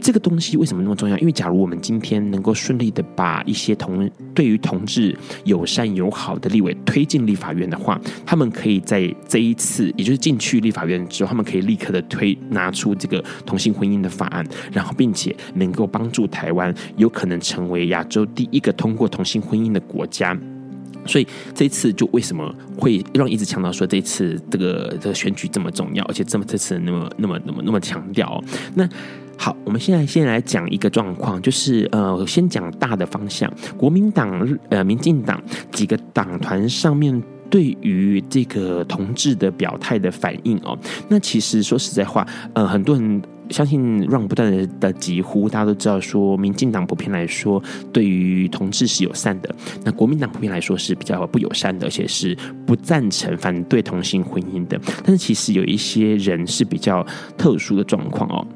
[0.00, 1.18] 这个东西为什么那么重要？
[1.18, 14.42] 因为假如我们今天能够顺利的把一些同对于同志友善友好的立委推进立法院的话，他们可以在这一次，也就是进去立法院之后，他们可以立刻的推拿出这个同性婚姻的法案，
[14.72, 20.34] 然后并且能够帮助台湾有可能成为亚洲第一个通过同性婚姻的国家。
[21.06, 28.42] 所以这一次就为什么会让一直强调说这一次这个这个选举这么重要，而且这么这次那么那么那么那么强调。
[28.74, 28.88] 那
[29.38, 40.78] 好，我们现在先来讲一个状况，就是呃，先讲大的方向，国民党呃、民进党几个党团上面对于这个同志的表态的反应哦。
[41.08, 43.20] 那其实说实在话，呃，很多人。
[43.50, 47.60] 相信让不断的的疾呼，大家都知道说，民进党普遍来说
[47.92, 49.52] 对于同志是友善的，
[49.84, 52.32] 那国民党普遍来说是比较不友善的，而且是
[52.64, 54.80] 不赞成反对同性婚姻的。
[55.02, 57.04] 但是其实有一些人是比较
[57.36, 58.46] 特殊的状况哦。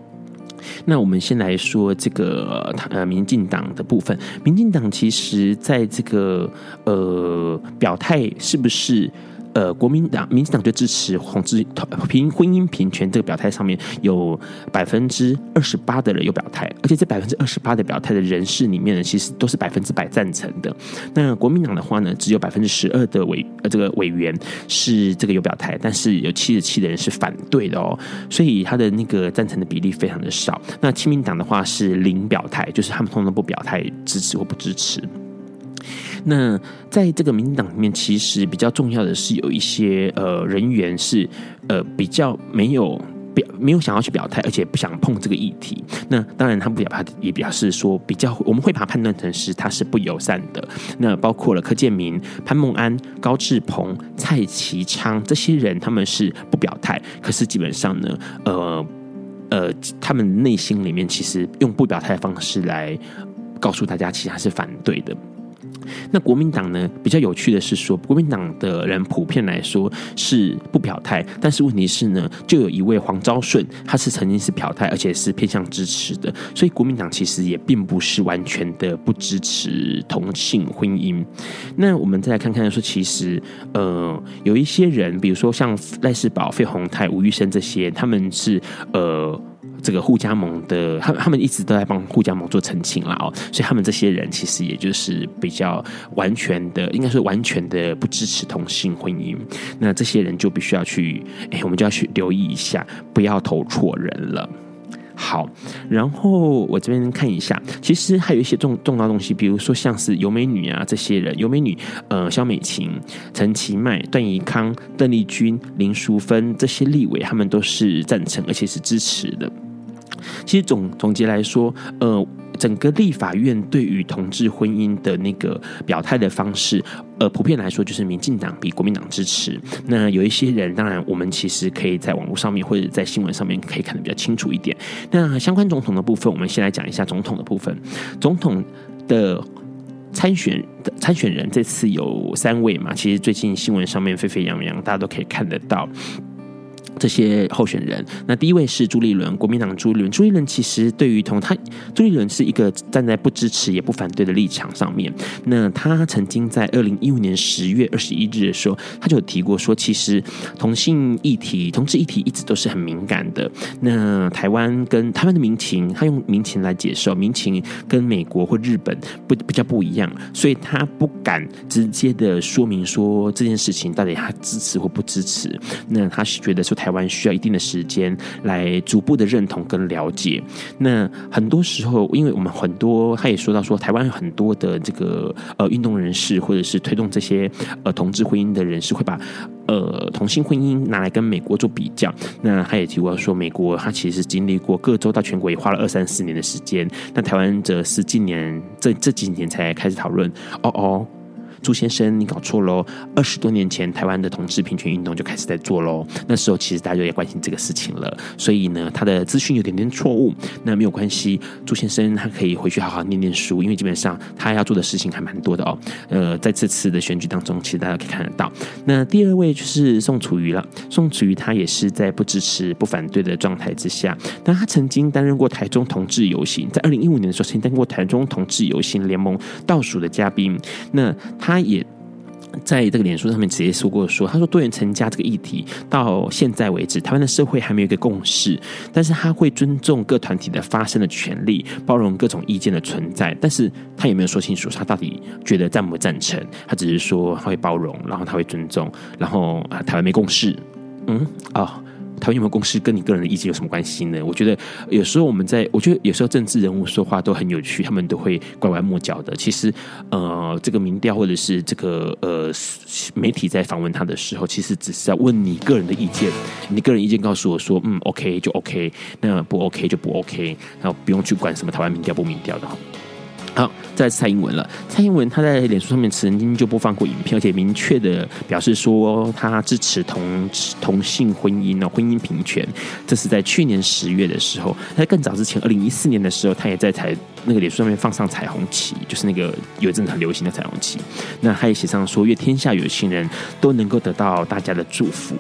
[0.84, 6.50] 那我们先来说这个呃民进党的部分，民进党其实在这个
[6.84, 9.10] 呃表态是不是？
[9.54, 11.64] 呃，国民党、民进党就支持同志
[12.08, 14.38] 平婚姻平权这个表态上面有
[14.72, 20.74] 百分之二十八的人有表态，而且这百分之二十八的表态的人士里面呢，其实都是百分之百赞成的。
[21.14, 24.36] 那国民党的话呢，只有百分之十二的委呃这个委员
[24.66, 27.96] 是这个有表态，但是有七十七的人是反对的哦，
[28.28, 30.60] 所以他的那个赞成的比例非常的少。
[30.80, 35.00] 那亲民党的话是零表态，就是他们通常不表态支持或不支持。
[36.24, 36.58] 那
[36.90, 41.28] 在这个民进党里面，其实比较重要的是有一些呃人员是
[41.68, 43.00] 呃比较没有
[43.34, 45.84] 表没有想要去表态，而且不想碰这个议题。
[46.08, 50.66] 那当然，他不表态也表示说，比较我们会把它判断成是他是不友善的。
[50.98, 58.86] 那包括了柯建铭、潘孟安、高志鹏、蔡其昌这些人，他们是不表态，可是基本上呢，呃
[59.50, 62.98] 呃，他们内心里面其实用不表态的方式来
[63.60, 65.14] 告诉大家，其实他是反对的。
[66.10, 66.88] 那国民党呢？
[67.02, 81.24] 比较有趣的是说，国民党的人普遍来说是不表态，但是问题是呢，就有一位黄昭顺，他是曾经是表态，而且是偏向支持的，所以国民党其实也并不是完全的不支持同性婚姻。
[81.76, 83.42] 那我们再来看看说，其实
[83.72, 88.60] 呃，有一些人，比如说像赖世宝、费鸿泰、吴育昇这些，他们是
[88.92, 89.40] 呃。
[89.84, 95.84] 这个互加盟的，他他们一直都在帮互加盟做澄清啦哦，所以他们这些人其实也就是比较
[96.16, 99.36] 完全的，应该说完全的不支持同性婚姻。
[99.78, 104.48] 那这些人就必须要去，哎，我们就要去留意一下，不要投错人了。
[105.16, 105.48] 好，
[105.88, 111.76] 然后我这边看一下，其实还有一些重重要东西，比如说像是尤美女啊这些人，尤美女、
[112.08, 112.90] 呃萧美琴、
[113.32, 119.48] 陈其迈、段宜康、邓丽君、林淑芬这些立委，他们都是赞成而且是支持的。
[120.44, 122.26] 其实总总结来说，呃，
[122.58, 126.82] 整个立法院对于同志婚姻的那个表态的方式，
[127.18, 129.60] 呃，普遍来说就是民进党比国民党支持。
[129.86, 134.76] 那有一些人，当然我们其实可以在网络上面或者在新闻上面可以看得比较清楚一点。
[135.10, 137.76] 那相关总统的部分，我们先来讲一下总统的部分。
[138.20, 138.62] 总统
[139.08, 139.42] 的
[140.12, 145.88] 参选的参选人这次有三位嘛，其实最近新闻上面沸沸扬扬，大家都可以看得到。
[146.98, 150.10] 这些候选人，那第一位是朱立伦，国民党朱立伦。
[150.10, 151.56] 朱立伦其实对于同他，
[151.94, 155.12] 朱立伦是一个站在不支持也不反对的立场上面。
[155.44, 160.22] 那他曾经在二零一五年十月二十一日的时候，他就有提过说，其实
[160.58, 163.50] 同性议题、同志议题一直都是很敏感的。
[163.80, 175.58] 那台湾跟台湾的民情，他用民情来解释，民情跟美国或日本不比较不一样，所以他不敢直接的说明说这件事情到底他支持或不支持。
[175.88, 180.42] 那他是觉得说台台湾需要一定的时间来逐步的认同跟了解。
[180.76, 187.50] 那很多时候，因为我们很多，他也说到说，台湾很多的这个呃运动人士，或者是推动这些
[187.84, 189.18] 呃同志婚姻的人士，会把
[189.66, 192.12] 呃同性婚姻拿来跟美国做比较。
[192.42, 200.30] 那他也提过说，美国他其实经历过各州到全国也花了二三四年的时间，那台湾则是近年这这几年才开始讨论。
[200.62, 201.06] 哦哦。
[201.64, 202.84] 朱先生，你搞错喽！
[203.16, 206.06] 二十多年前，台湾的同志平权运动就开始在做喽。
[206.28, 208.14] 那时候，其实大家就也关心这个事情了。
[208.36, 210.30] 所以呢，他的资讯有点点错误。
[210.62, 215.78] 那没有关系，朱先生他可以回去好好念念书，因为基本上他要做的事情还蛮多的哦。
[216.10, 218.52] 呃，在这次的选举当中，其实大家可以看得到。
[218.84, 220.62] 那第二位就是宋楚瑜了。
[220.90, 224.14] 宋楚瑜他也是在不支持、不反对的状态之下。
[224.44, 230.60] 但他曾经担任过台中同志游行，在二零一五年的时候，曾经担任过台中同志游行联盟倒数的嘉宾。
[230.92, 231.53] 那他。
[231.54, 231.86] 他也
[232.64, 238.58] 在这个脸书上面直接说过说，他说多元成家这个议题到现在为止，台湾的社会还没有一个共识，
[238.92, 250.56] 但是他会尊重各团体的发声的权利，包容各种意见的存在，但是他也没有说清楚他到底觉得赞不赞成，他只是说他会包容，然后他会尊重，然后啊，台湾没共识，
[251.06, 251.62] 嗯啊。
[251.62, 251.83] 哦
[252.20, 254.24] 台湾有没有共识，跟你个人的意见有什么关系呢？
[254.24, 254.56] 我觉得
[254.88, 259.34] 有时候我们在，我觉得有时候政治人物说话都很有趣，他们都会拐弯抹角的。
[259.36, 259.72] 其实，
[260.10, 262.50] 呃，这个民调或者是这个呃
[263.14, 266.30] 媒体在访问他的时候，其实只是要问你个人的意见。
[266.68, 272.68] 你个人意见告诉我说，嗯，OK 就 OK，那不 OK 就不 OK，然后不用去管什么台湾民调不民调的。
[273.54, 274.68] 好，再蔡英文了。
[274.88, 282.66] 蔡英文他在脸书上面曾经就播放过影片，而且明确的表示说他支持同同性婚姻哦，婚姻平权。
[283.06, 290.98] 这是在去年十月的时候，在更早之前，二零一四年的时候，他也在彩那个脸书上面放上彩虹旗，就是那个有一阵很流行的彩虹旗。
[291.40, 293.28] 那他也写上说，愿天下有情人
[293.60, 295.36] 都能够得到大家的祝福。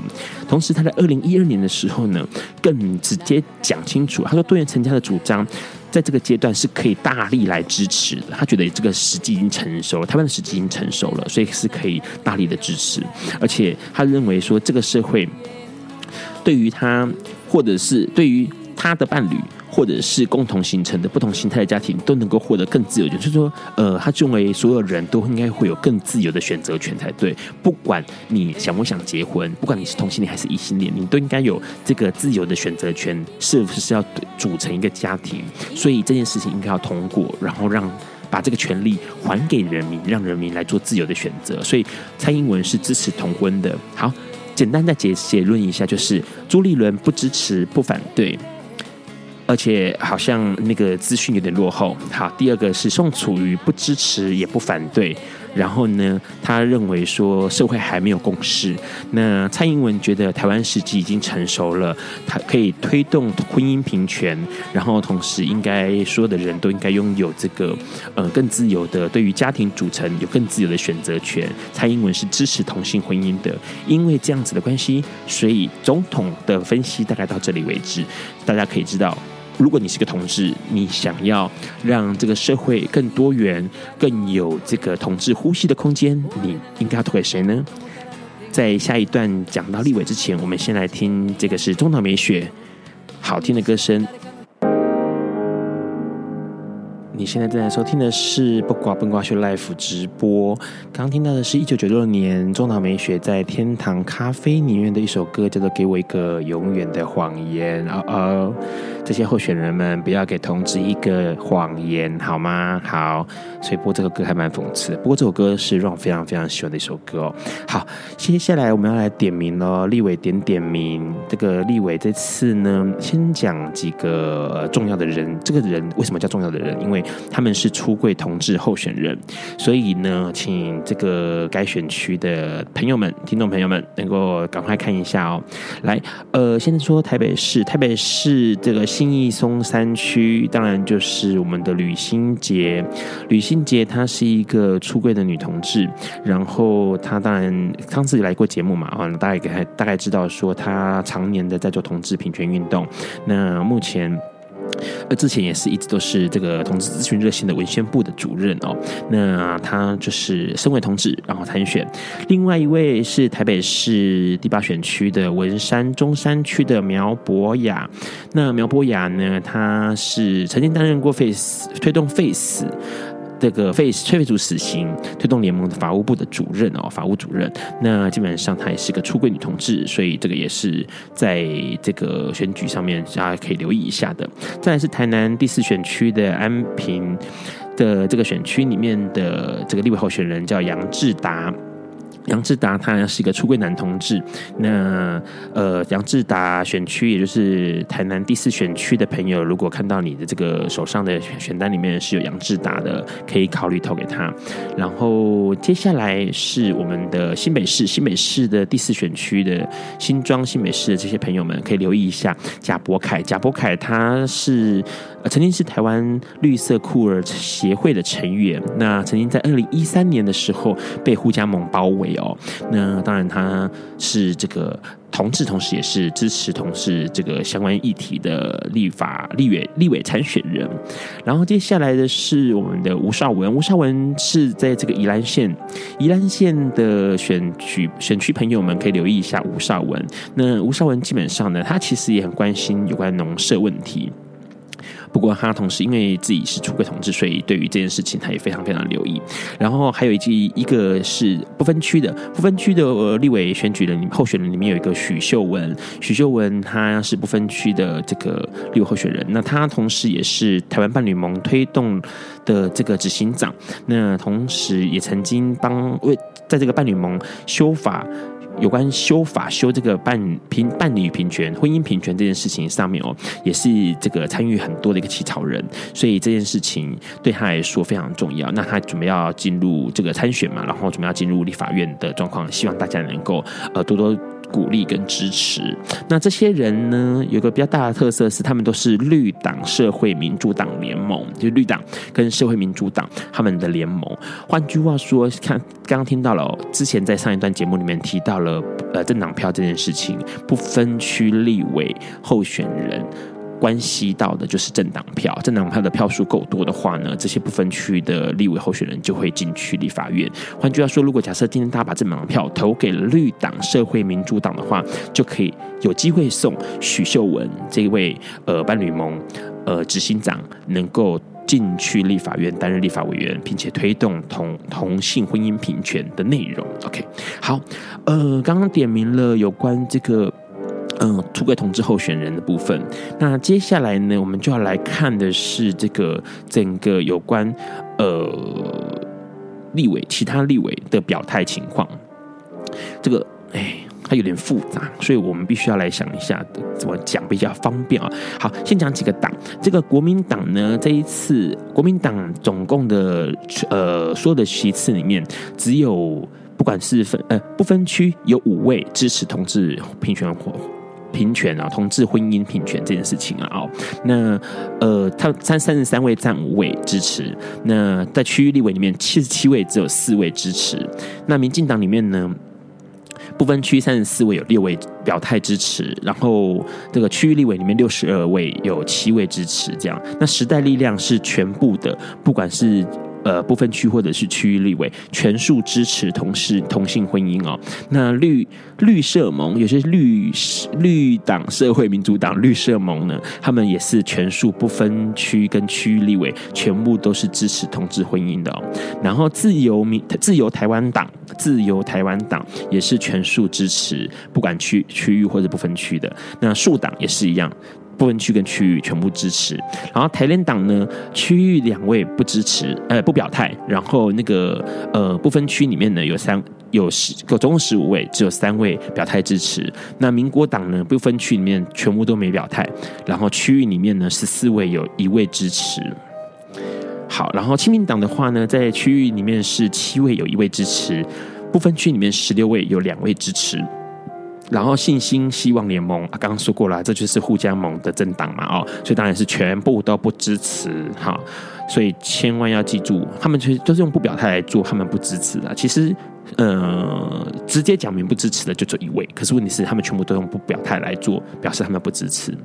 [0.48, 2.24] 同时，他在二零一二年的时候呢，
[2.62, 5.44] 更直接讲清楚，他说多元成家的主张。
[5.94, 13.00] 在这个阶段是可以大力来支持的，他觉得这个时机已经成熟了，台湾的时机已经成熟了，所以是可以大力的支持，
[13.40, 15.28] 而且他认为说这个社会
[16.42, 17.08] 对于他，
[17.48, 19.36] 或者是对于他的伴侣。
[19.74, 27.36] 或者是共同形成的不同形态的家庭都能够获得更自由，就是说，呃，他认为所有人都应该会有更自由的选择权才对。
[27.60, 34.04] 不管你想不想结婚，不管你是同性恋还是异性恋，你都应该有这个自由的选择权，是不是要
[34.38, 35.42] 组成一个家庭？
[35.74, 37.90] 所以这件事情应该要通过，然后让
[38.30, 41.60] 把这个权利还给人民，让人民来做自由的选择。
[41.64, 41.84] 所以
[42.16, 43.76] 蔡英文是支持同婚的。
[43.96, 44.12] 好。
[44.54, 48.38] 简单的结结论一下，就是朱立伦不支持、不反对。
[49.46, 51.96] 而且好像那个资讯有点落后。
[52.10, 55.16] 好，第二个是宋楚瑜不支持也不反对，
[55.54, 58.74] 然后呢，他认为说社会还没有共识。
[59.10, 64.38] 那蔡英文觉得台湾时机已经成熟了，他可以推动婚姻平权，
[64.72, 67.76] 然后同时应该所有的人都应该拥有这个
[68.14, 71.46] 呃更自由的对于家庭组成有更自由的选择权。
[71.72, 73.54] 蔡英文是支持同性婚姻的，
[73.86, 78.02] 因为这样子的关系，所以总统的分析大概到这里为止，
[78.46, 79.16] 大家可以知道。
[79.56, 81.50] 如果你是个同志，你想要
[81.84, 87.64] 让这个社会更多元、更有这个同志呼吸的空间，你应该要投给谁呢？
[88.50, 92.50] 在下一段讲到立委之前，我们先来听这个是中岛美雪
[93.20, 94.06] 好听的歌声。
[97.16, 100.58] 你现在正在收听的是《不挂不挂秀》Live 直播。
[100.92, 107.86] 刚听到的是一九九六年中岛美雪在天堂咖啡里面的一首歌，叫做《给我一个永远的谎言》。
[107.88, 108.54] 哦哦。
[109.04, 112.80] 这些候选人们不要给同志一个谎言，好吗？
[112.82, 113.24] 好，
[113.60, 114.96] 所以播这个歌还蛮讽刺的。
[114.96, 117.34] 不过这首歌是让我非常非常喜欢的一首歌哦。
[117.68, 117.86] 好，
[118.16, 121.14] 接下来我们要来点名喽，立伟点点名。
[121.28, 125.38] 这个立伟这次呢，先讲几个重要的人。
[125.44, 126.80] 这个人为什么叫重要的人？
[126.80, 129.18] 因为他们是出柜同志候选人，
[129.58, 135.42] 所以呢，请这个该选区的朋友们、听众朋友们能够赶快看一下哦。
[135.82, 136.00] 来，
[136.30, 138.84] 呃，现在说台北市，台北市这个。
[138.94, 142.84] 信义松山区，当然就是我们的吕新杰。
[143.28, 145.90] 吕新杰她是一个出柜的女同志，
[146.24, 152.86] 然后她当然上次来过节目嘛，啊，大概给大概知道说她常年的在做同志平权运动。
[153.26, 154.16] 那目前。
[155.08, 158.76] 而之前也是一直都是这个同志咨询热线的文宣部的主任哦。
[159.10, 161.86] 那他就是身为同志，然后参选。
[162.28, 167.88] 另外一位是台北市第八选区的文山中山区的苗博雅。
[168.32, 172.66] 那苗博雅呢，他是曾经担任过 Face 推动 Face。
[173.38, 181.46] 这个废废除死刑推动联盟的法务部的主任哦，法务主任，那基本上她也是个出柜女同志，所以这个也是在
[181.82, 184.28] 这个选举上面大家可以留意一下的。
[184.60, 187.16] 再来是台南第四选区的安平
[187.76, 191.52] 的这个选区里面的这个立委候选人叫杨志达。
[192.26, 194.22] 杨志达他是一个出柜男同志，
[194.58, 195.20] 那
[195.52, 204.32] 呃，杨志达选区也就是台南第四选区的朋友，如果看到你的这个手上的选单里面是有杨志达的，可以考虑投给他。
[204.76, 213.22] 然后接下来是我们的新北市，新北市的第四选区的新庄新北市的这些朋友们，可以留意一下贾博凯。
[213.22, 214.82] 贾博凯他是。
[215.30, 222.36] 曾经是台湾绿色酷儿协会的成员，那曾经在二零一三年的时候被护家盟包围哦。
[222.70, 224.78] 那当然他是这个
[225.10, 230.68] 同志，同时也是支持同事这个相关议题的立法立委立委参选人。
[231.24, 235.54] 然后接下来的是我们的吴少文，吴少文是在这个宜兰县
[235.98, 240.06] 宜兰县的选举选区朋友们可以留意一下吴少文。
[240.34, 244.12] 那吴少文基本上呢，他其实也很关心有关农舍问题。
[245.14, 249.22] 不过他同时因为自己是出柜同志，所以对于这件事情他也非常非常留意。
[249.60, 259.24] 然后还有一句，一个是不分区的不分区的立委选举人候选人里面有一个许秀文，许秀文他是不分区的这个立委候选人。
[259.28, 262.02] 那他同时也是台湾伴侣盟推动
[262.44, 263.54] 的这个执行长，
[263.86, 268.04] 那同时也曾经帮为在这个伴侣盟修法。
[268.60, 273.68] 有关修法修这个伴平伴侣平权、婚姻平权这件事情上面哦，也是
[274.00, 278.50] 这个参与很多的一个起草人，所以这件事情对他来说非常重要。
[278.52, 283.44] 那他准备要进入这个参选嘛，然后准备要进入立法院的状况，希望大家能够
[283.74, 284.16] 呃多多。
[284.54, 285.76] 鼓励跟支持，
[286.08, 291.82] 那这些人呢，有个比较大的特色是，他们都是绿党社会民主党联盟，就绿党
[292.12, 294.16] 跟社会民主党他们的联盟。
[294.48, 301.92] 换句话说，看刚刚听到了，之前在上一段节目里面提到了呃政党票这件事情，不分区立委
[302.22, 303.04] 候选人。
[303.60, 310.30] 关系到的就是政党票，政党票的票数够多的话呢，这些不分区的立委候选人就会进去立法院。
[310.60, 319.18] 换句话说，如果假设今天大家把政党票投给了绿党、社会民主党的话，就可以有机会送许秀文这位呃伴侣盟
[319.64, 326.66] 呃执行长能够进去立法院担任立法委员，并且推动同同性婚姻平权的内容。
[326.84, 327.02] OK，
[327.40, 327.58] 好，
[328.04, 330.32] 呃，刚刚点名了有关这个。
[331.00, 332.80] 嗯，出柜同志候选人的部分。
[333.18, 337.52] 那接下来呢，我们就要来看的是这个整个有关
[337.98, 338.28] 呃
[339.72, 341.86] 立委其他立委的表态情况。
[343.02, 346.44] 这个哎，它有点复杂，所以我们必须要来想一下
[346.76, 348.10] 怎么讲比较方便啊。
[348.40, 349.32] 好，先讲几个党。
[349.60, 353.32] 这个国民党呢，这一次国民党总共的
[353.70, 355.24] 呃所有的席次里面，
[355.56, 356.26] 只有
[356.56, 360.52] 不管是分呃不分区有五位支持同志平权或
[361.14, 363.48] 平权啊，同志婚姻平权这件事情啊。
[363.52, 363.70] 哦，
[364.04, 364.38] 那
[364.80, 367.34] 呃，他三三十三位占五位支持。
[367.64, 370.86] 那在区域立委里面，七十七位只有四位支持。
[371.26, 372.30] 那民进党里面呢？
[373.38, 380.00] 不分区三十四位有六位表态支持，然后这个区域立委里面六十二位有七位支持，这样。
[380.20, 382.86] 那时代力量是全部的，不管是。
[383.24, 387.58] 呃，不分区或者是区域立委，全数支持同事同性婚姻哦。
[387.90, 388.46] 那绿
[388.78, 390.30] 绿社盟，有些绿
[390.78, 398.62] 绿党、社会民主党、绿社盟呢，他们也是全数不分区跟区域立委，全部都是支持同志婚姻的哦。
[399.02, 406.14] 然后自由民自由台湾党、自由台湾党也是全数支持，不管区区域或者不分区的。
[406.40, 407.50] 那树党也是一样。
[407.96, 409.56] 不分区跟区域全部支持，
[409.92, 419.72] 然后台联党呢，区域两位不支持，呃，不表态，然后那个呃不分区里面呢有三有十个总共十五位，只有三位表态支持。
[419.98, 422.68] 那民国党呢，不分区里面全部都没表态，
[423.06, 425.80] 然后区域里面呢十四位有一位支持。
[427.08, 431.04] 好，然后亲民党的话呢，在区域里面是七位有一位支持，
[431.52, 433.64] 不分区里面十六位有两位支持。
[434.50, 440.70] 然后信心希望联盟啊，刚刚说过了，这就是互加盟的政党嘛，哦，所以当然是全部都不支持
[441.00, 441.18] 哈，
[441.68, 445.54] 所以千万要记住，他们其实都是用不表态来做，他们不支持的。
[445.54, 445.94] 其实，
[446.36, 452.36] 呃，直接讲明不支持的就这一位，可是问题是他们全部都用不表态来做，表示他们不支持。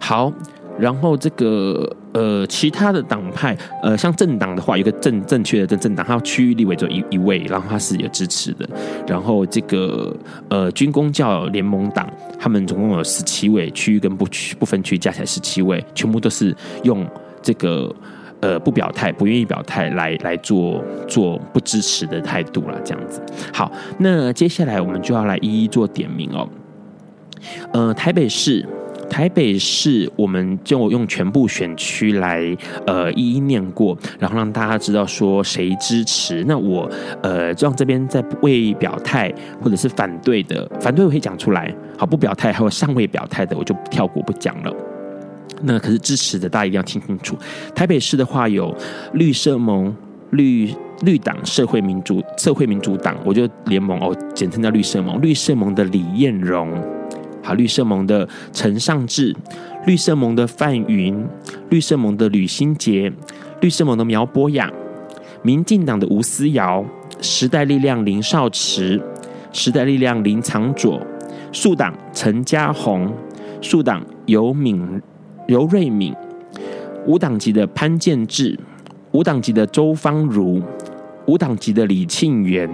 [0.00, 0.32] 好。
[0.78, 8.68] 然后这个呃，其他的党派呃，像政党的话，有个正正确的政政党，它区域立委就一一位，然后他是有支持的。
[9.06, 10.14] 然后这个
[10.48, 12.08] 呃，军工教联盟党，
[12.38, 17.06] 他们总共有十七位，区域跟不区不分区加起来十七位，全部都是用
[17.42, 17.94] 这个
[18.40, 23.20] 呃不表态、不愿意表态来来做做不支持的态度了，这样子。
[23.52, 26.48] 好，那接下来我们就要来一一做点名哦。
[27.72, 28.66] 呃，台北市。
[29.08, 36.44] 台北市，我们就用全部选区来呃一一念过，然后让大家知道说谁支持。
[36.46, 36.90] 那我
[37.22, 39.32] 呃让这边在未表态
[39.62, 44.74] 或者是反对的，反对我可以讲出来，好，不表态还有尚未表态的，我就跳过不讲了。
[45.62, 47.36] 那可是支持的，大家一定要听清楚。
[47.74, 48.74] 台北市的话有
[49.14, 49.94] 绿社盟、
[50.30, 50.70] 绿
[51.02, 55.22] 绿党、社会民主、社会民主党，我就联盟哦，简称叫绿社盟。
[55.22, 56.70] 绿社盟的李彦荣。
[57.46, 59.32] 好，绿色盟的陈尚志，
[59.86, 61.24] 绿色盟的范云，
[61.70, 63.12] 绿色盟的吕新杰，
[63.60, 64.68] 绿色盟的苗博雅，
[65.42, 66.84] 民进党的吴思瑶，
[67.20, 69.00] 时代力量林少池，
[69.52, 71.00] 时代力量林长佐，
[71.52, 73.14] 树党陈嘉宏，
[73.60, 75.00] 树党游敏
[75.46, 76.12] 游瑞敏，
[77.06, 78.58] 无党籍的潘建志，
[79.12, 80.60] 无党籍的周芳如，
[81.28, 82.68] 无党籍的李庆元。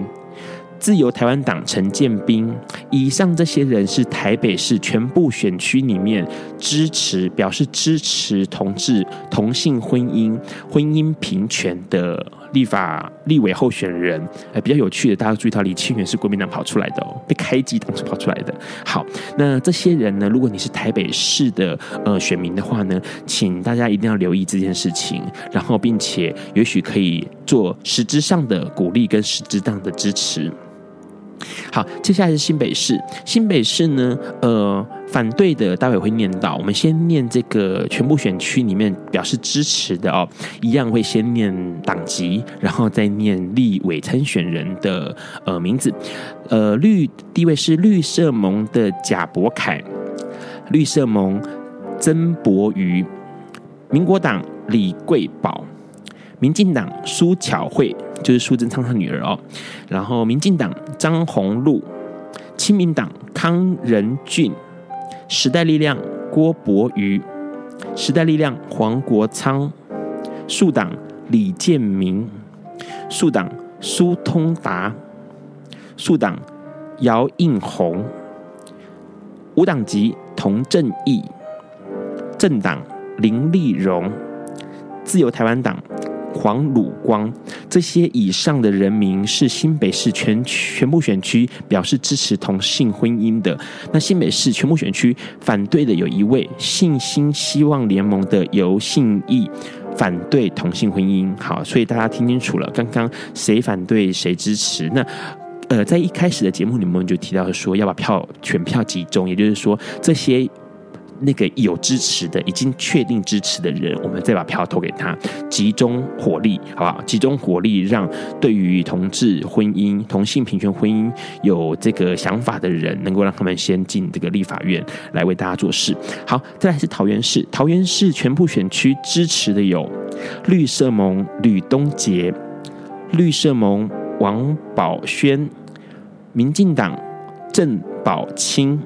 [0.83, 2.53] 自由台湾党陈建斌，
[2.91, 6.27] 以上这些人是台北市全部选区里面
[6.59, 10.37] 支持、表示支持同志同性婚姻、
[10.69, 12.21] 婚姻平权的
[12.51, 14.21] 立法立委候选人。
[14.51, 18.53] 呃，比较有趣的，大家注意到李庆元是国民党跑出来的哦，被开机当时跑出来的。
[18.85, 19.05] 好，
[19.37, 30.51] 那这些人呢，如果你是台北市的呃选民的话呢，请大家一定要留意这件事情，然后并且也许可以做实质上的鼓励跟实质上的支持。
[31.71, 32.99] 好，接下来是新北市。
[33.25, 36.55] 新北市呢，呃，反对的待会会念到。
[36.55, 40.27] 我们先念这个全部选区里面表示支持的哦，
[40.61, 45.15] 一样会先念党籍，然后再念立委参选人的
[45.45, 45.93] 呃名字。
[46.49, 49.81] 呃，绿第一位是绿色盟的贾伯凯，
[50.69, 51.41] 绿色盟
[51.99, 53.03] 曾博瑜，
[53.89, 55.65] 民国党李贵宝，
[56.43, 57.95] 民进党苏巧慧。
[58.21, 59.37] 就是苏贞昌他女儿哦，
[59.89, 61.83] 然后民进党张宏禄，
[62.55, 64.49] 亲民党康仁俊，
[65.27, 65.97] 时代力量
[66.31, 67.21] 郭伯瑜，
[67.97, 69.69] 时代力量黄国昌，
[70.47, 70.89] 树党
[71.27, 72.29] 李建明，
[73.09, 73.49] 树党
[73.81, 74.95] 苏通达，
[75.97, 76.39] 树党
[76.99, 78.05] 姚应红，
[79.55, 81.21] 无党籍童正义，
[82.37, 82.81] 政党
[83.17, 84.09] 林立荣，
[85.03, 85.75] 自由台湾党。
[86.33, 87.31] 黄鲁光，
[87.69, 93.57] 这些以上的人民是新北市全全部选区表示支持同性婚姻的。
[93.91, 99.49] 那新北市全部选区反对的有一位信心希望联盟的游信义，
[99.95, 101.31] 反对同性婚姻。
[101.39, 104.89] 好，所以大家听清楚了，刚刚谁反对谁支持？
[104.93, 105.05] 那
[105.69, 110.49] 呃，在一开始的节目里面就提到说要把票选票集中，也就是说这些。
[111.23, 115.17] 那个有支持的、已经确定支持的人，我们再把票投给他，
[115.49, 117.01] 集中火力，好不好？
[117.03, 118.09] 集中火力，让
[118.39, 121.11] 对于同志婚姻、同性平权婚姻
[121.41, 125.95] 有这个想法的人，能够让他们先进这个立法院来为大家做事。
[126.27, 129.89] 好，再来是桃园市，桃园市全部选区支持的有
[130.47, 132.33] 绿色盟吕东杰、
[133.13, 135.49] 绿色盟王宝轩、
[136.33, 136.99] 民进党
[137.51, 138.79] 郑宝清。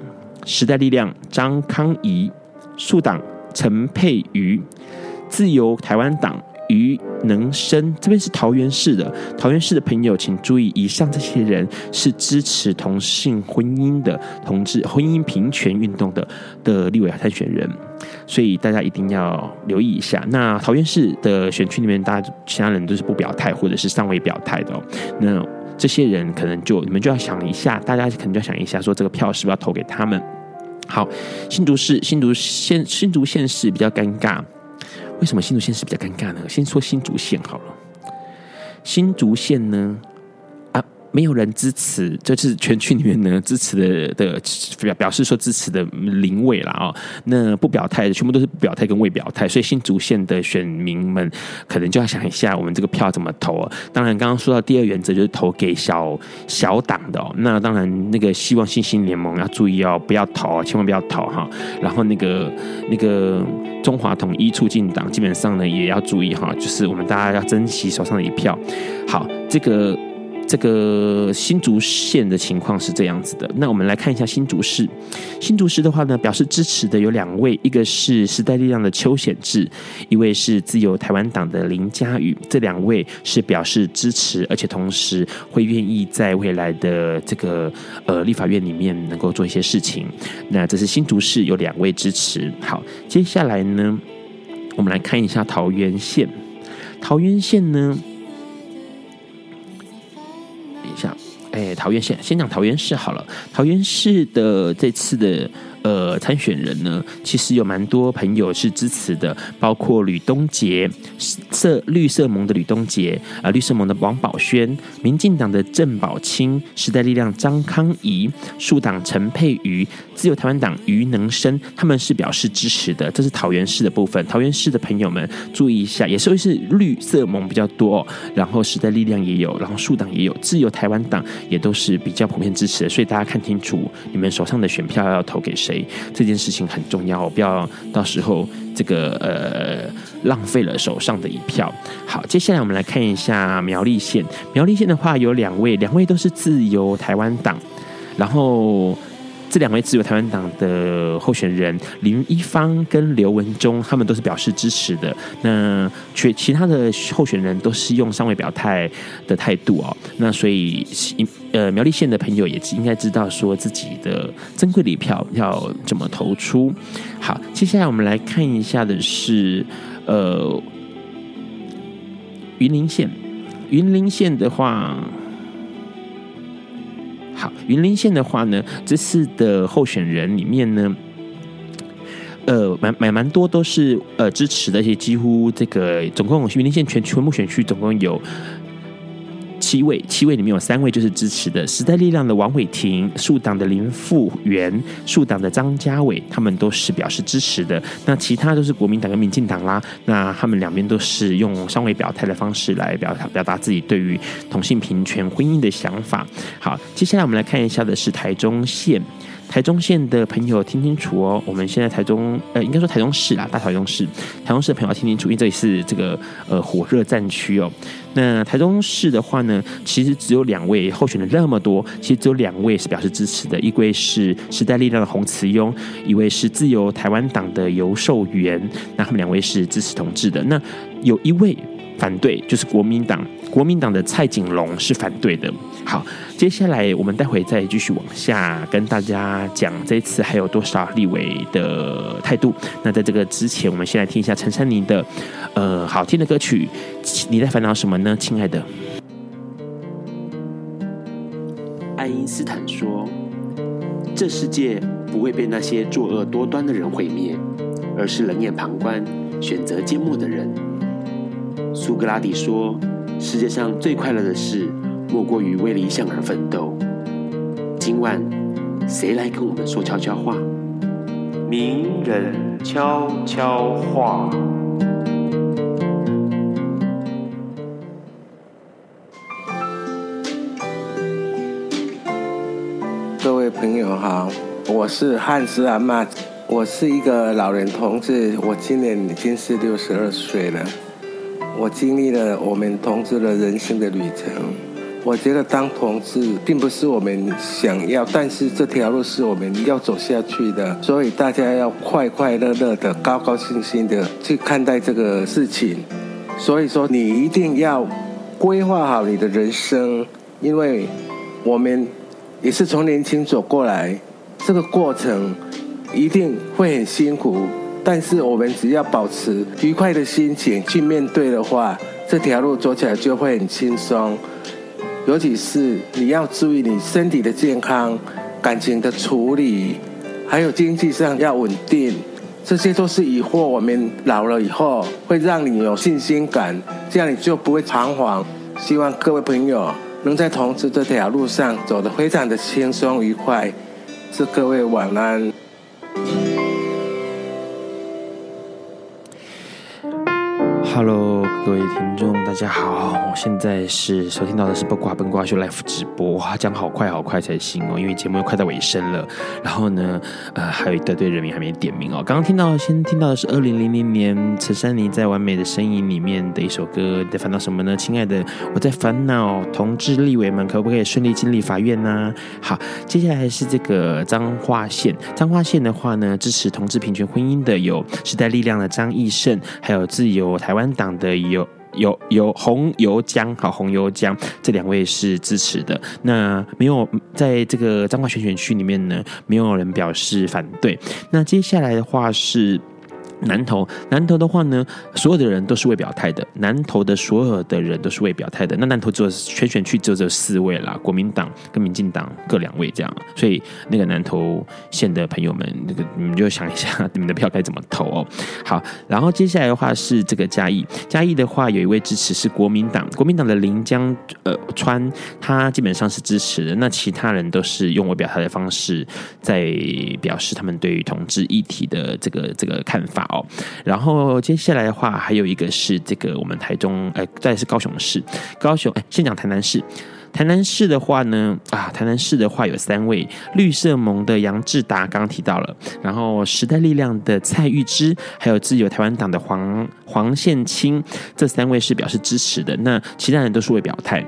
[0.48, 2.32] 时代力量张康仪、
[2.78, 3.22] 树党
[3.54, 4.60] 陈佩瑜、
[5.28, 9.14] 自由台湾党于能生，这边是桃园市的。
[9.38, 16.26] 桃园市的朋友请注意，以上这些人是支持同性婚姻的同志婚姻平权运动的
[16.64, 17.70] 的立委参选人，
[18.26, 20.26] 所以大家一定要留意一下。
[20.30, 24.82] 那桃园市的选区里面，大家其他人都是不表态或者是尚未表态的哦。
[25.20, 25.45] 那
[25.78, 30.22] 这些人可能就你们就要想一下，大家可能就要想一下，说这个票是不是要投给他们？
[30.88, 31.08] 好，
[31.50, 34.44] 新竹市、新竹县、新竹县市比较尴尬。
[35.20, 36.42] 为什么新竹县市比较尴尬呢？
[36.48, 37.64] 先说新竹县好了。
[38.84, 39.98] 新竹县呢？
[41.12, 44.41] 没有人支持，就是全区里面呢支持的的
[44.80, 46.93] 表表示说支持的零位了啊。
[47.26, 51.32] 那不表态的全部都是不表态跟未表态，所以新竹县的选民们
[51.68, 53.68] 可能就要想一下，我们这个票怎么投？
[53.93, 57.34] 当然，刚刚说到第二原则就是投给小小党的哦。
[57.38, 61.49] 那当然，那个希望新兴联盟要注意哦，不要投，千万不要投哈。
[61.82, 62.51] 然后那个
[62.89, 63.43] 那个
[63.84, 68.58] 中华统一促进党基本上呢也要注意哈，就是我们大家要珍惜手上的一票。
[69.08, 69.97] 好，这个。
[70.48, 74.88] 这个新竹县的情况是这样子的，那我们来看一下新竹市。
[75.41, 79.70] 新竹市的话呢，表示支持的有两位，一个是时代力量的邱显智，
[80.08, 82.36] 一位是自由台湾党的林佳宇。
[82.50, 87.72] 这两位是表示支持，而且同时会愿意在未来的这个
[88.06, 90.08] 呃立法院里面能够做一些事情。
[90.48, 92.50] 那这是新竹市有两位支持。
[92.62, 94.00] 好，接下来呢，
[94.78, 96.28] 我们来看一下桃园县。
[97.02, 98.00] 桃园县呢？
[101.58, 103.26] 哎，桃园县先讲桃园市好了。
[103.51, 105.49] 桃园市的这次的
[105.88, 118.30] 呃参选人呢，其实有蛮多朋友是支持的，包括吕东杰、色绿色盟的吕东杰啊，绿色盟的王宝轩、民进党的郑宝清、时代力量张康仪、
[118.60, 123.10] 树党陈佩瑜、自由台湾党于能生，他们是表示支持的。
[123.12, 124.26] 这是桃园市的部分。
[124.28, 131.24] 桃园市的朋友们注意一下，也是会是绿色盟比较多，然后时代力量也有，然后树党也有，自由台湾党。
[131.50, 135.77] 也都是比较普遍支持的，所以大家看清楚，你们手上的选票要投给谁，
[136.14, 139.90] 这件事情很重要，不要到时候这个呃
[140.24, 141.74] 浪费了手上的一票。
[142.06, 144.24] 好，接下来我们来看一下苗栗县，
[144.54, 147.58] 苗栗县的话有两位，两位都是自由台湾党，
[148.18, 148.98] 然后。
[149.58, 155.18] 这两位自由台湾党的候选人林一芳跟刘文忠，他们都是表示支持的。
[155.41, 158.88] 那其其他的候选人都是用尚未表态
[159.26, 159.97] 的态度哦。
[160.18, 160.86] 那所以，
[161.51, 166.72] 呃，苗栗县的朋友也应该知道，说自己的珍贵的一票要怎么投出。
[167.20, 169.66] 好，接下来我们来看一下的是，
[170.05, 170.62] 呃，
[172.60, 173.10] 云林县。
[173.72, 174.95] 云林县的话。
[177.38, 180.96] 好，云林县的话呢，这次的候选人里面呢，
[182.46, 188.20] 呃，蛮蛮蛮多都是呃支持的，一些几乎这个总共云林县全全部选区总共有。
[189.60, 197.82] 七位，七位里面有三位就是支持的，时代力量的王伟霆、树党的林富源、树党的张家伟，他们都是表示支持的。
[198.05, 206.26] 那其他都是国民党跟民进党啦，那他们两边都是用尚未表态的方式来表表达自己对于同性平权婚姻的想法。
[206.60, 209.01] 好，接下来我们来看一下的是台中县。
[209.48, 214.06] 台中县的朋友听清楚哦，我们现在台中呃，应该说台中市啦，大台中市，
[214.45, 217.72] 台中市的朋友听清楚，因为这里是这个呃火热战区哦。
[218.14, 225.74] 那台中市的话呢，其实只有两位候选人那么多，其实只有两位是表示支持的，一位是时代力量的洪慈庸，
[226.06, 228.62] 一位是自由台湾党的游寿元，
[228.95, 230.43] 那他们两位是支持同志的。
[230.43, 230.62] 那
[231.04, 231.58] 有一位
[231.98, 233.26] 反对，就是国民党。
[233.58, 235.51] 国民党的蔡景龙是反对的。
[235.84, 236.05] 好，
[236.38, 242.53] 接下来我们待会再继续往下跟大家讲这次还有多少立委的态度。
[242.84, 245.03] 那在这个之前，我们先来听一下陈珊妮的
[245.55, 246.70] 呃好听的歌曲。
[247.32, 248.64] 你在烦恼什么呢，亲爱的？
[251.95, 253.10] 爱因斯坦说
[254.14, 254.80] ：“这世界
[255.12, 257.36] 不会被那些作恶多端的人毁灭，
[257.97, 259.03] 而是冷眼旁观、
[259.41, 260.47] 选择缄默的人。”
[261.74, 262.80] 苏格拉底说。
[263.20, 264.70] 世界上最快乐的事，
[265.09, 266.78] 莫过于为理想而奋斗。
[267.80, 268.22] 今晚
[268.88, 270.36] 谁来跟我们说悄悄话？
[271.49, 274.30] 名人悄悄话。
[283.24, 284.30] 各位朋友好，
[284.70, 286.05] 我是汉斯阿嬷，
[286.47, 290.63] 我是一个老人同志，我今年已经是六十二岁了。
[291.60, 294.32] 我经历了我们同志的人生的旅程。
[295.03, 300.78] 我觉得当同志并不是我们想要，但是这条路是我们要走下去的。
[300.84, 305.78] 所以大家要快快乐乐的、高高兴兴的去看待这个事情。
[306.38, 307.88] 所以说，你一定要
[308.38, 310.05] 规划好你的人生，
[310.41, 310.86] 因为
[311.43, 311.88] 我们
[312.41, 313.97] 也是从年轻走过来，
[314.45, 315.34] 这个过程
[315.93, 317.38] 一定会很辛苦。
[317.90, 324.18] 但是我们只要保持愉快的心情去面对的话，这条路走起来就会很轻松。
[325.06, 327.98] 尤其是你要注意你身体的健康、
[328.42, 329.78] 感情的处理，
[330.28, 331.96] 还有经济上要稳定，
[332.44, 338.22] 这些都是以后我们老了以后会让你有信心感，这样你就不会彷徨。
[338.60, 339.74] 希望各位朋友
[340.04, 343.50] 能在同志这条路上走得非常的轻松愉快。
[344.12, 345.47] 祝各位晚安。
[350.78, 352.94] Hello，各位听众，大家好！
[353.10, 359.04] 我现在是收听到的是《八卦笨瓜秀》Live 直播，哇，讲好快好快才行哦，因为节目又快到尾声了。
[359.44, 360.00] 然后呢，
[360.36, 362.04] 呃，还有一大堆人名还没点名哦。
[362.06, 367.76] 刚刚听到，先听到的是二零零零年陈珊妮在《完美的声音》里面的一首歌，在烦恼什么呢？
[367.76, 368.24] 亲爱的，
[368.54, 372.56] 我在烦恼同志立委们可不可以顺利进立法院呢、好，
[372.86, 380.66] 接下来是这个彰化县，彰化县的话呢，支持同志平权婚姻的有时代力量的张义胜，还有自由台湾。
[380.74, 385.80] 党的有有有红油江，好，红油江这两位是支持的。
[386.01, 390.78] 那没有在这个彰化选选区里面呢，没有人表示反对。
[391.11, 392.59] 那接下来的话是。
[393.22, 394.65] 南投，南投的话呢，
[394.95, 396.26] 所有的人都是未表态的。
[396.36, 398.55] 南投的所有的人都是未表态的。
[398.57, 402.95] 那南投只有全选区只有这四位啦，国民党跟民进党各两位这样。
[403.15, 408.07] 所以那个南投县的朋友们，那个你们就想一下，你们的票该怎么投哦。
[408.45, 416.55] 好，然后接下来的话是这个嘉义， 嘉义的话有一位支持是国民党，国民党的林江呃川，他基本上是支持的。
[416.55, 418.86] 那其他人都是用未表态的方式
[419.22, 419.51] 在
[420.01, 423.07] 表示他们对于同志议题的这个这个看法。
[423.08, 423.26] 好，
[423.64, 428.03] 然后接下来的话，还有一个是这个我们台中，哎，再是高雄市，
[428.39, 429.64] 高雄，哎，先讲台南市。
[430.14, 440.84] 台南市的话呢，啊，台南市的话有三位，绿色盟的杨志达刚刚提到了，然后时代力量的蔡玉芝，还有自由台湾党的黄黄宪清，
[441.16, 442.55] 这三位是表示支持的。
[442.58, 444.03] 那其他人都是未表态。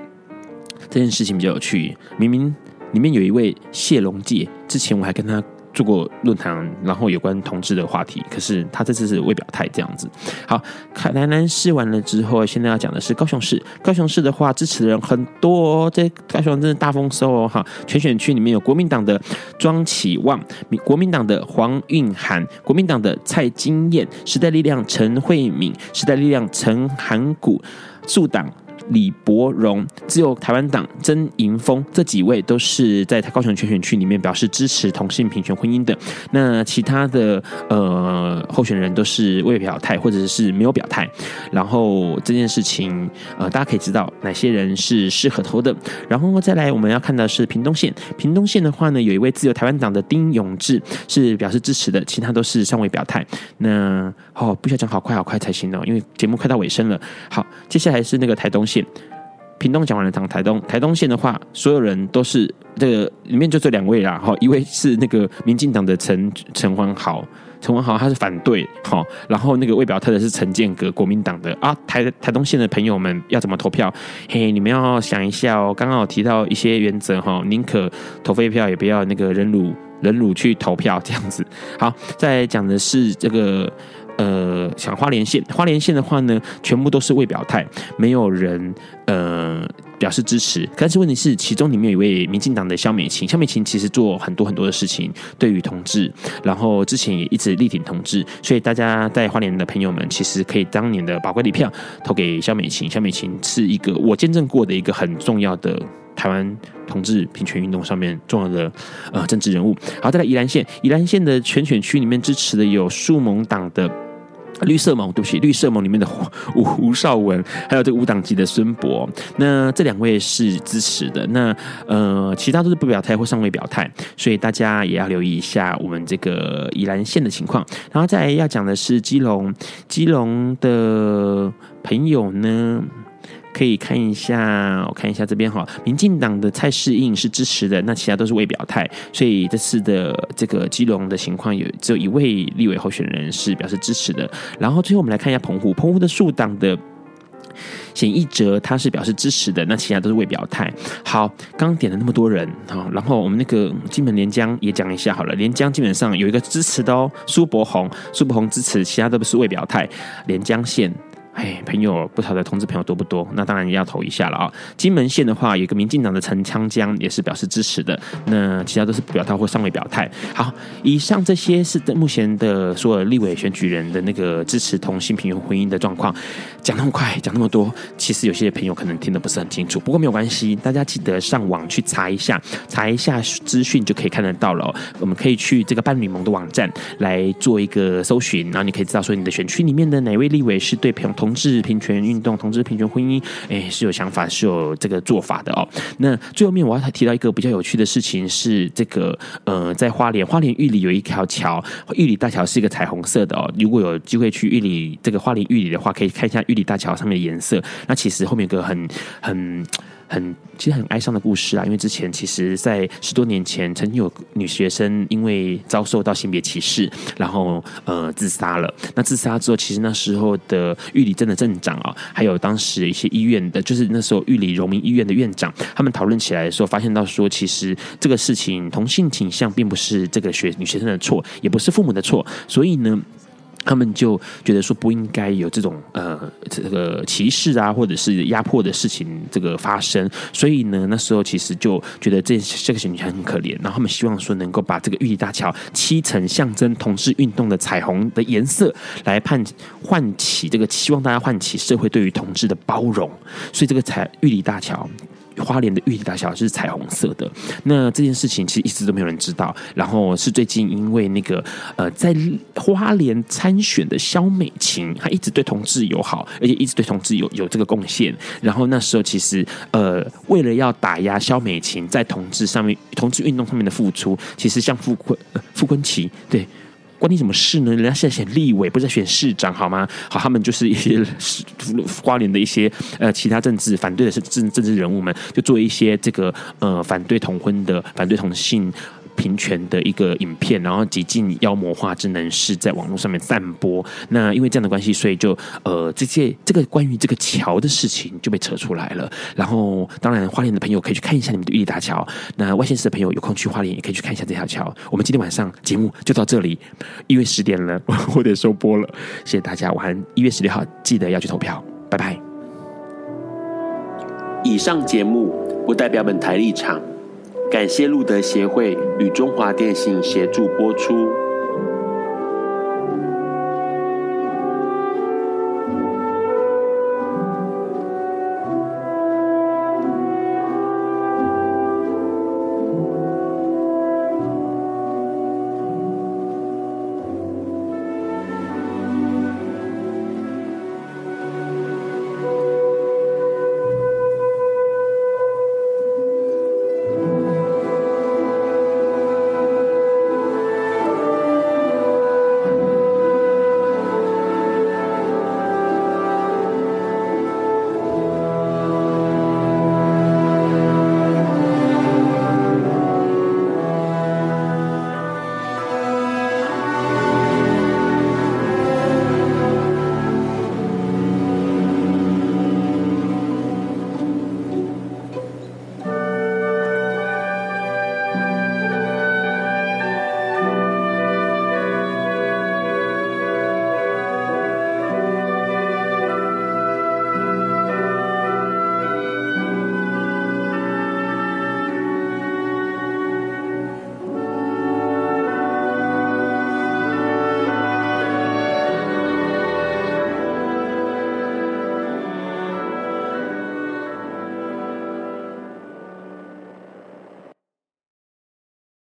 [0.89, 2.55] 这件事情比较有趣，明明
[2.93, 5.43] 里面有一位谢龙介，之前我还跟他。
[5.73, 10.09] 做过论坛，然后有关同志的话题，可是他这次是未表态这样子。
[10.47, 10.61] 好，
[10.93, 13.61] 台南市完了之后，现在要讲的是高雄市。
[13.83, 17.47] 高雄市的话，支持的人很多哦，在高雄真的大丰收哦。
[17.47, 19.19] 哈，全选区里面有国民党的
[19.57, 20.39] 庄启旺，
[20.83, 27.61] 国民党的黄韵涵，国民党的蔡金燕，时代力量陈慧敏，时代力量陈涵谷，
[28.07, 28.51] 数党。
[28.89, 35.97] 李伯荣，自由台湾党曾迎峰，这几位都是在高雄全选区里面表示支持同性平权婚姻的。
[36.31, 41.09] 那其他的呃候选人都是未表态或者是没有表态。
[41.51, 45.75] 然后这件事情呃大家可以知道哪些人是适合投的。
[46.07, 53.25] 然后再来我们要看到是屏东县，屏东县的话呢有一位自由台湾党的丁永志是表示支持的，其他都是尚未表态。
[53.57, 56.99] 那哦，必须要讲好快好快才行哦，因为节目快到尾声了。
[57.29, 58.78] 好，接下来是那个台东县。
[59.57, 60.61] 屏东讲完了，讲台东。
[60.61, 64.17] 台东县的话，所有人都是这个里面就这两位啦。
[64.17, 67.25] 哈，一位是那个民进党的陈陈文豪，
[67.59, 68.65] 陈文豪他是反对。
[68.85, 71.75] 好，然后那个未表态的是陈建革，国民党的啊。
[71.85, 73.93] 台台东县的朋友们要怎么投票？
[74.29, 75.73] 嘿，你们要想一下哦。
[75.75, 77.91] 刚刚有提到一些原则哈，宁可
[78.23, 81.45] 投废票，也不要那个忍辱忍辱去投票这样子。
[81.77, 83.69] 好，再讲的是这个。
[84.19, 87.65] 呃，像花莲县，花莲县的话呢，全部都是未表态，
[87.97, 89.65] 没有人呃
[89.97, 90.67] 表示支持。
[90.75, 96.11] 但是问题是，其中里面有一位民进党的萧美琴，萧美琴其实做很多很多的事情，对于同志，
[96.43, 101.71] 然后之前也一直力挺同志，所以大家在花莲的朋友们，其实可以当年的宝贵礼票
[102.03, 102.89] 投给萧美琴。
[102.89, 105.81] 萧美琴是一个我见证过的一个很重要的
[106.13, 108.69] 台湾同志平权运动上面重要的
[109.13, 109.73] 呃政治人物。
[110.01, 113.89] 好，再来宜兰县，宜兰县的全选区里面支持的有树盟党的。
[114.61, 116.07] 绿色盟，对不起，绿色盟里面的
[116.55, 121.25] 吴吴少文，还有这个无党籍的孙博，那这两位是支持的。
[121.27, 121.55] 那
[121.87, 127.65] 呃，其他都是不表态或尚未表态，所以大家也要留意一下我们这个宜兰县的情况。
[127.91, 129.53] 然后再要讲的是基隆，
[129.87, 131.51] 基隆的
[131.83, 132.81] 朋友呢，
[133.59, 144.31] 可以看一下，我看一下这边哈，民进党的蔡适应是支持的，那其他都是未表态，所以这次的这个基隆的情况有只有一位立委候选人是表示支持的。
[144.57, 146.77] 然后最后我们来看一下澎湖，澎湖的树党的
[147.93, 150.71] 显一哲他是表示支持的，那其他都是未表态。
[151.03, 159.85] 好，刚刚点了那么多人，好，然后我们那个金门连江也讲一下好了，连江基本上有一个支持的哦，苏伯宏，苏伯宏支持，其他都不是未表态，
[160.27, 160.89] 连江县。
[161.39, 163.25] 哎，朋友，不晓得同志朋友多不多？
[163.33, 167.97] 那当然也要投一下了啊、金门县的话，有个民进党的陈昌江也是表示支持的。
[168.25, 170.11] 那其他都是表态或尚未表态。
[170.35, 176.13] 好，以上这些是目前的所有立委选举人的那个支持同性平权婚姻的状况。
[176.61, 179.79] 讲那么快，讲那么多，其实有些朋友可能听得不是很清楚。
[179.79, 191.39] 不过没有关系，大家记得上网去查一下，查一下资讯就可以看得到了、我们可以去这个伴侣盟的网站来做一个搜寻，然后你可以知道说你的选区里面的哪位立委是对朋友同同。
[191.39, 195.65] 志平权运动，同志平权婚姻，哎，是有想法，是有这个做法的哦。
[195.99, 201.63] 那最后面我要提到一个比较有趣的事情，是这个呃，在花莲花莲玉里有一条桥，
[201.95, 203.49] 玉里大桥是一个彩虹色的哦。
[203.57, 207.63] 如果有机会去玉里这个花莲玉里的话，可以看一下玉里大桥上面的颜色。
[207.87, 208.87] 那其实后面有个很
[209.21, 209.65] 很。
[210.09, 218.73] 很其实很哀伤的故事啊，因为之前其实，在十多年前，曾经有女学生因为遭受到性别歧视，然后呃自杀了。
[218.95, 232.99] 那自杀之后，其实那时候的玉里镇的镇长啊，还有当时一些医院的，就是那时候玉里荣民医院的院长，他们讨论起来的时候，发现到说，其实这个事情同性倾向并不是这个学女学生的错，也不是父母的错，所以呢。
[233.65, 249.43] 他们就觉得说不应该有这种呃这个歧视啊，或者是压迫的事情这个发生，所以呢，那时候其实就觉得这这个小女孩很可怜，然后他们希望说能够把这个玉里大桥漆成象征同志运动的彩虹的颜色，来盼
[249.83, 253.09] 唤起这个希望大家唤起社会对于同志的包容，
[253.51, 254.89] 所以这个彩玉里大桥。
[255.39, 257.29] 花莲的玉里大桥是彩虹色的，
[257.63, 259.55] 那这件事情其实一直都没有人知道。
[259.73, 261.43] 然后是最近因为那个
[261.75, 262.15] 呃，在
[262.55, 268.15] 花莲参选的萧美琴，她一直对同志友好，而且一直对同志有有这个贡献。
[268.41, 276.47] 然后那时候其实呃，为了要打压萧美琴在同志上面、同志运动上面的付出，其实像傅坤、呃、傅昆萁对。
[276.99, 277.73] 关你什么事呢？
[277.73, 279.87] 人家现在选立委，不是在选市长，好吗？
[280.09, 281.03] 好，他们就是一些
[282.03, 288.71] 花莲的一些呃其他政治反对的政政政治人物们，就做一些这个呃反对同婚的、反对同性。
[289.19, 293.85] 平权的一个影片，然后极尽妖魔化之能事在网络上面散播。
[294.07, 299.11] 那因为这样的关系，所以就呃，这些这个关于这个桥的事情就被扯出来了。
[299.35, 302.07] 然后，当然花莲的朋友可以去看一下你们的玉里大桥。
[302.37, 304.73] 那外县市的朋友有空去花莲也可以去看一下这条桥。
[304.89, 306.57] 我们今天晚上节目就到这里，
[307.07, 307.79] 一月十点了，
[308.15, 308.87] 我得收播了。
[309.25, 310.03] 谢谢大家，晚安。
[310.15, 312.17] 一月十六号记得要去投票，拜拜。
[314.43, 315.33] 以上节目
[315.65, 316.81] 不代表本台立场。
[317.49, 321.28] 感谢路德协会与中华电信协助播出。